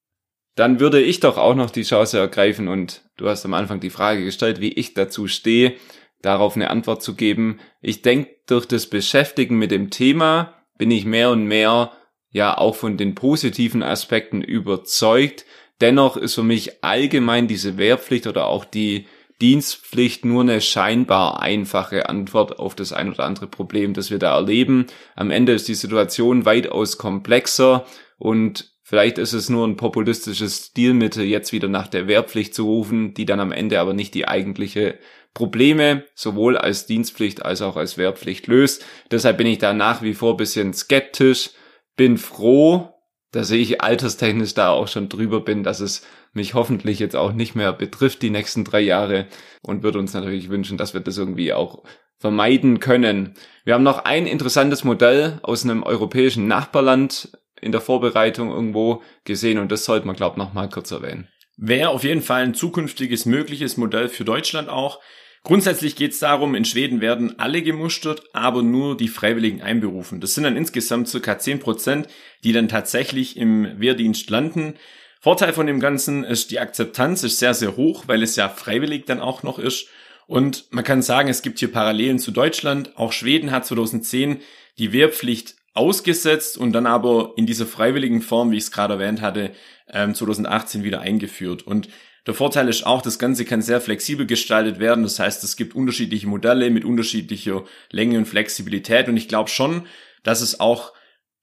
Dann 0.56 0.80
würde 0.80 1.02
ich 1.02 1.20
doch 1.20 1.38
auch 1.38 1.56
noch 1.56 1.72
die 1.72 1.84
Chance 1.84 2.20
ergreifen 2.20 2.68
und 2.68 3.02
du 3.18 3.28
hast 3.28 3.46
am 3.46 3.54
Anfang 3.54 3.80
die 3.80 3.90
Frage 3.90 4.24
gestellt, 4.24 4.62
wie 4.62 4.74
ich 4.74 4.94
dazu 4.94 5.28
stehe, 5.28 5.74
darauf 6.22 6.56
eine 6.56 6.70
Antwort 6.70 7.02
zu 7.02 7.16
geben. 7.16 7.60
Ich 7.82 8.02
denke, 8.02 8.36
durch 8.46 8.66
das 8.66 8.88
Beschäftigen 8.88 9.58
mit 9.58 9.72
dem 9.72 9.90
Thema 9.90 10.54
bin 10.78 10.92
ich 10.92 11.06
mehr 11.06 11.32
und 11.32 11.46
mehr 11.46 11.92
ja 12.30 12.58
auch 12.58 12.76
von 12.76 12.98
den 12.98 13.16
positiven 13.16 13.84
Aspekten 13.84 14.42
überzeugt. 14.42 15.46
Dennoch 15.82 16.18
ist 16.18 16.36
für 16.36 16.44
mich 16.44 16.84
allgemein 16.84 17.48
diese 17.48 17.78
Wehrpflicht 17.78 18.28
oder 18.28 18.48
auch 18.48 18.66
die 18.66 19.08
Dienstpflicht 19.42 20.24
nur 20.24 20.42
eine 20.42 20.62
scheinbar 20.62 21.42
einfache 21.42 22.08
Antwort 22.08 22.60
auf 22.60 22.76
das 22.76 22.94
ein 22.94 23.12
oder 23.12 23.26
andere 23.26 23.48
Problem, 23.48 23.94
das 23.94 24.12
wir 24.12 24.20
da 24.20 24.36
erleben. 24.36 24.86
Am 25.16 25.32
Ende 25.32 25.54
ist 25.54 25.68
die 25.68 25.74
Situation 25.74 26.46
weitaus 26.46 26.98
komplexer 26.98 27.86
und 28.18 28.73
vielleicht 28.94 29.18
ist 29.18 29.34
es 29.34 29.50
nur 29.50 29.68
ein 29.68 29.76
populistisches 29.76 30.68
Stilmittel, 30.68 31.24
jetzt 31.24 31.52
wieder 31.52 31.68
nach 31.68 31.88
der 31.88 32.08
Wehrpflicht 32.08 32.54
zu 32.54 32.66
rufen, 32.66 33.16
die 33.16 33.26
dann 33.26 33.40
am 33.40 33.52
Ende 33.52 33.80
aber 33.80 33.96
nicht 33.96 34.14
die 34.14 34.28
eigentliche 34.28 35.00
Probleme 35.34 36.04
sowohl 36.14 36.60
als 36.60 36.86
Dienstpflicht 36.86 37.44
als 37.44 37.64
auch 37.64 37.76
als 37.76 37.98
Wehrpflicht 37.98 38.46
löst. 38.46 38.86
Deshalb 39.10 39.40
bin 39.40 39.48
ich 39.48 39.58
da 39.58 39.74
nach 39.74 40.04
wie 40.04 40.14
vor 40.14 40.38
bisschen 40.38 40.76
skeptisch, 40.76 41.50
bin 41.96 42.20
froh, 42.20 42.94
dass 43.32 43.50
ich 43.50 43.82
alterstechnisch 43.82 44.54
da 44.54 44.70
auch 44.70 44.88
schon 44.88 45.10
drüber 45.10 45.40
bin, 45.40 45.64
dass 45.64 45.80
es 45.80 46.06
mich 46.32 46.54
hoffentlich 46.54 47.00
jetzt 47.00 47.16
auch 47.16 47.34
nicht 47.34 47.56
mehr 47.56 47.74
betrifft 47.74 48.22
die 48.22 48.30
nächsten 48.30 48.64
drei 48.64 48.82
Jahre 48.82 49.26
und 49.64 49.82
würde 49.82 49.98
uns 49.98 50.14
natürlich 50.14 50.50
wünschen, 50.50 50.78
dass 50.78 50.94
wir 50.94 51.02
das 51.02 51.18
irgendwie 51.18 51.52
auch 51.52 51.82
vermeiden 52.20 52.80
können. 52.80 53.34
Wir 53.66 53.74
haben 53.74 53.82
noch 53.82 54.06
ein 54.06 54.28
interessantes 54.28 54.84
Modell 54.84 55.40
aus 55.42 55.64
einem 55.64 55.82
europäischen 55.82 56.48
Nachbarland 56.48 57.32
in 57.64 57.72
der 57.72 57.82
Vorbereitung 57.82 58.50
irgendwo 58.50 59.02
gesehen 59.24 59.58
und 59.58 59.72
das 59.72 59.86
sollte 59.86 60.06
man, 60.06 60.16
glaube 60.16 60.34
ich, 60.34 60.38
noch 60.38 60.54
mal 60.54 60.70
kurz 60.70 60.92
erwähnen. 60.92 61.28
Wäre 61.58 61.90
auf 61.90 62.04
jeden 62.04 62.22
Fall 62.22 62.44
ein 62.44 62.54
zukünftiges 62.54 63.26
mögliches 63.26 63.78
Modell 63.78 64.10
für 64.10 64.26
Deutschland 64.26 64.70
auch. 64.70 65.00
Grundsätzlich 65.44 65.96
geht 65.96 66.14
es 66.14 66.20
darum, 66.20 66.56
in 66.56 66.64
Schweden 66.64 67.02
werden 67.02 67.38
alle 67.38 67.62
gemustert, 67.62 68.24
aber 68.34 68.64
nur 68.64 68.96
die 68.96 69.10
Freiwilligen 69.10 69.62
einberufen. 69.62 70.22
Das 70.22 70.36
sind 70.36 70.46
dann 70.46 70.56
insgesamt 70.56 71.10
circa 71.10 71.38
10 71.38 71.60
Prozent, 71.60 72.08
die 72.44 72.54
dann 72.54 72.70
tatsächlich 72.70 73.36
im 73.38 73.80
Wehrdienst 73.80 74.30
landen. 74.30 74.76
Vorteil 75.20 75.54
von 75.54 75.68
dem 75.68 75.80
Ganzen 75.80 76.24
ist, 76.24 76.52
die 76.52 76.60
Akzeptanz 76.60 77.24
ist 77.24 77.40
sehr, 77.40 77.54
sehr 77.54 77.76
hoch, 77.76 78.06
weil 78.08 78.24
es 78.24 78.36
ja 78.36 78.50
freiwillig 78.50 79.06
dann 79.06 79.20
auch 79.20 79.44
noch 79.44 79.60
ist. 79.60 79.88
Und 80.28 80.66
man 80.72 80.84
kann 80.84 81.02
sagen, 81.02 81.30
es 81.30 81.42
gibt 81.42 81.60
hier 81.60 81.72
Parallelen 81.72 82.20
zu 82.20 82.32
Deutschland. 82.32 82.98
Auch 82.98 83.12
Schweden 83.12 83.52
hat 83.52 83.66
2010 83.66 84.40
die 84.78 84.94
Wehrpflicht 84.94 85.56
ausgesetzt 85.74 86.58
und 86.58 86.74
dann 86.74 86.86
aber 86.86 87.34
in 87.36 87.46
dieser 87.46 87.66
freiwilligen 87.66 88.22
Form, 88.22 88.52
wie 88.52 88.58
ich 88.58 88.64
es 88.64 88.72
gerade 88.72 88.96
erwähnt 88.96 89.22
hatte, 89.22 89.52
2018 89.92 90.82
ähm, 90.82 90.86
wieder 90.86 91.02
eingeführt. 91.02 91.64
Und 91.64 91.90
der 92.26 92.34
Vorteil 92.34 92.70
ist 92.70 92.86
auch, 92.86 93.02
das 93.02 93.20
Ganze 93.20 93.44
kann 93.44 93.62
sehr 93.62 93.82
flexibel 93.82 94.26
gestaltet 94.26 94.80
werden. 94.80 95.04
Das 95.04 95.20
heißt, 95.20 95.44
es 95.44 95.58
gibt 95.58 95.76
unterschiedliche 95.76 96.28
Modelle 96.28 96.70
mit 96.70 96.86
unterschiedlicher 96.86 97.64
Länge 97.92 98.18
und 98.18 98.26
Flexibilität. 98.26 99.10
Und 99.10 99.18
ich 99.18 99.28
glaube 99.28 99.50
schon, 99.50 99.86
dass 100.24 100.42
es 100.42 100.60
auch 100.60 100.94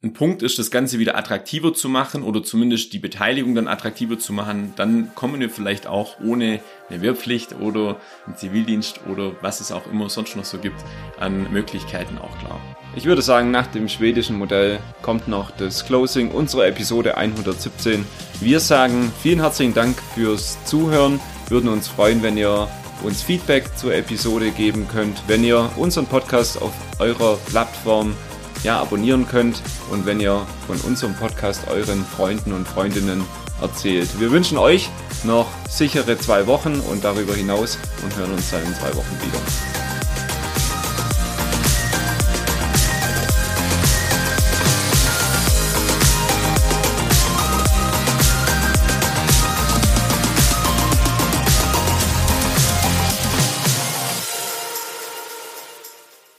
ein 0.03 0.15
Punkt 0.15 0.43
ist, 0.43 0.59
das 0.59 0.71
Ganze 0.71 0.99
wieder 0.99 1.19
attraktiver 1.19 1.75
zu 1.75 1.91
machen 1.91 2.23
oder 2.23 2.43
zumindest 2.43 2.95
die 2.95 2.99
Beteiligung 2.99 3.55
dann 3.55 3.69
attraktiver 3.69 4.19
zu 4.19 4.33
machen, 4.33 4.73
dann 4.77 5.15
kommen 5.15 5.41
wir 5.41 5.51
vielleicht 5.51 5.87
auch 5.87 6.19
ohne 6.21 6.61
eine 6.89 7.03
Wehrpflicht 7.03 7.57
oder 7.61 8.01
einen 8.27 8.35
Zivildienst 8.35 9.01
oder 9.13 9.33
was 9.43 9.61
es 9.61 9.73
auch 9.73 9.87
immer 9.93 10.09
sonst 10.09 10.37
noch 10.37 10.47
so 10.47 10.57
gibt, 10.57 10.83
an 11.19 11.53
Möglichkeiten 11.53 12.17
auch 12.17 12.39
klar. 12.39 12.59
Ich 12.97 13.05
würde 13.05 13.21
sagen, 13.21 13.51
nach 13.51 13.67
dem 13.67 13.91
schwedischen 13.91 14.39
Modell 14.39 14.81
kommt 15.03 15.29
noch 15.29 15.51
das 15.51 15.85
Closing 15.85 16.31
unserer 16.31 16.67
Episode 16.67 17.19
117. 17.19 18.07
Wir 18.41 18.59
sagen 18.59 19.13
vielen 19.23 19.41
herzlichen 19.41 19.75
Dank 19.75 19.99
fürs 20.15 20.65
Zuhören, 20.65 21.21
würden 21.51 21.69
uns 21.69 21.89
freuen, 21.89 22.23
wenn 22.23 22.39
ihr 22.39 22.69
uns 23.03 23.23
Feedback 23.23 23.77
zur 23.77 23.95
Episode 23.95 24.51
geben 24.51 24.89
könnt, 24.89 25.23
wenn 25.27 25.45
ihr 25.45 25.71
unseren 25.77 26.07
Podcast 26.07 26.61
auf 26.61 26.73
eurer 26.99 27.37
Plattform 27.47 28.15
ja, 28.63 28.81
abonnieren 28.81 29.27
könnt 29.27 29.63
und 29.91 30.07
wenn 30.07 30.21
ihr 30.21 30.47
von 30.67 30.79
unserem 30.81 31.15
Podcast 31.15 31.69
euren 31.69 32.05
Freunden 32.05 32.53
und 32.53 32.67
Freundinnen 32.67 33.25
erzählt. 33.61 34.09
Wir 34.19 34.31
wünschen 34.31 34.59
euch 34.59 34.89
noch 35.25 35.47
sichere 35.69 36.19
zwei 36.19 36.47
Wochen 36.47 36.81
und 36.81 37.05
darüber 37.05 37.35
hinaus 37.35 37.79
und 38.03 38.17
hören 38.17 38.33
uns 38.33 38.51
dann 38.51 38.65
in 38.65 38.75
zwei 38.75 38.95
Wochen 38.95 39.17
wieder. 39.23 39.70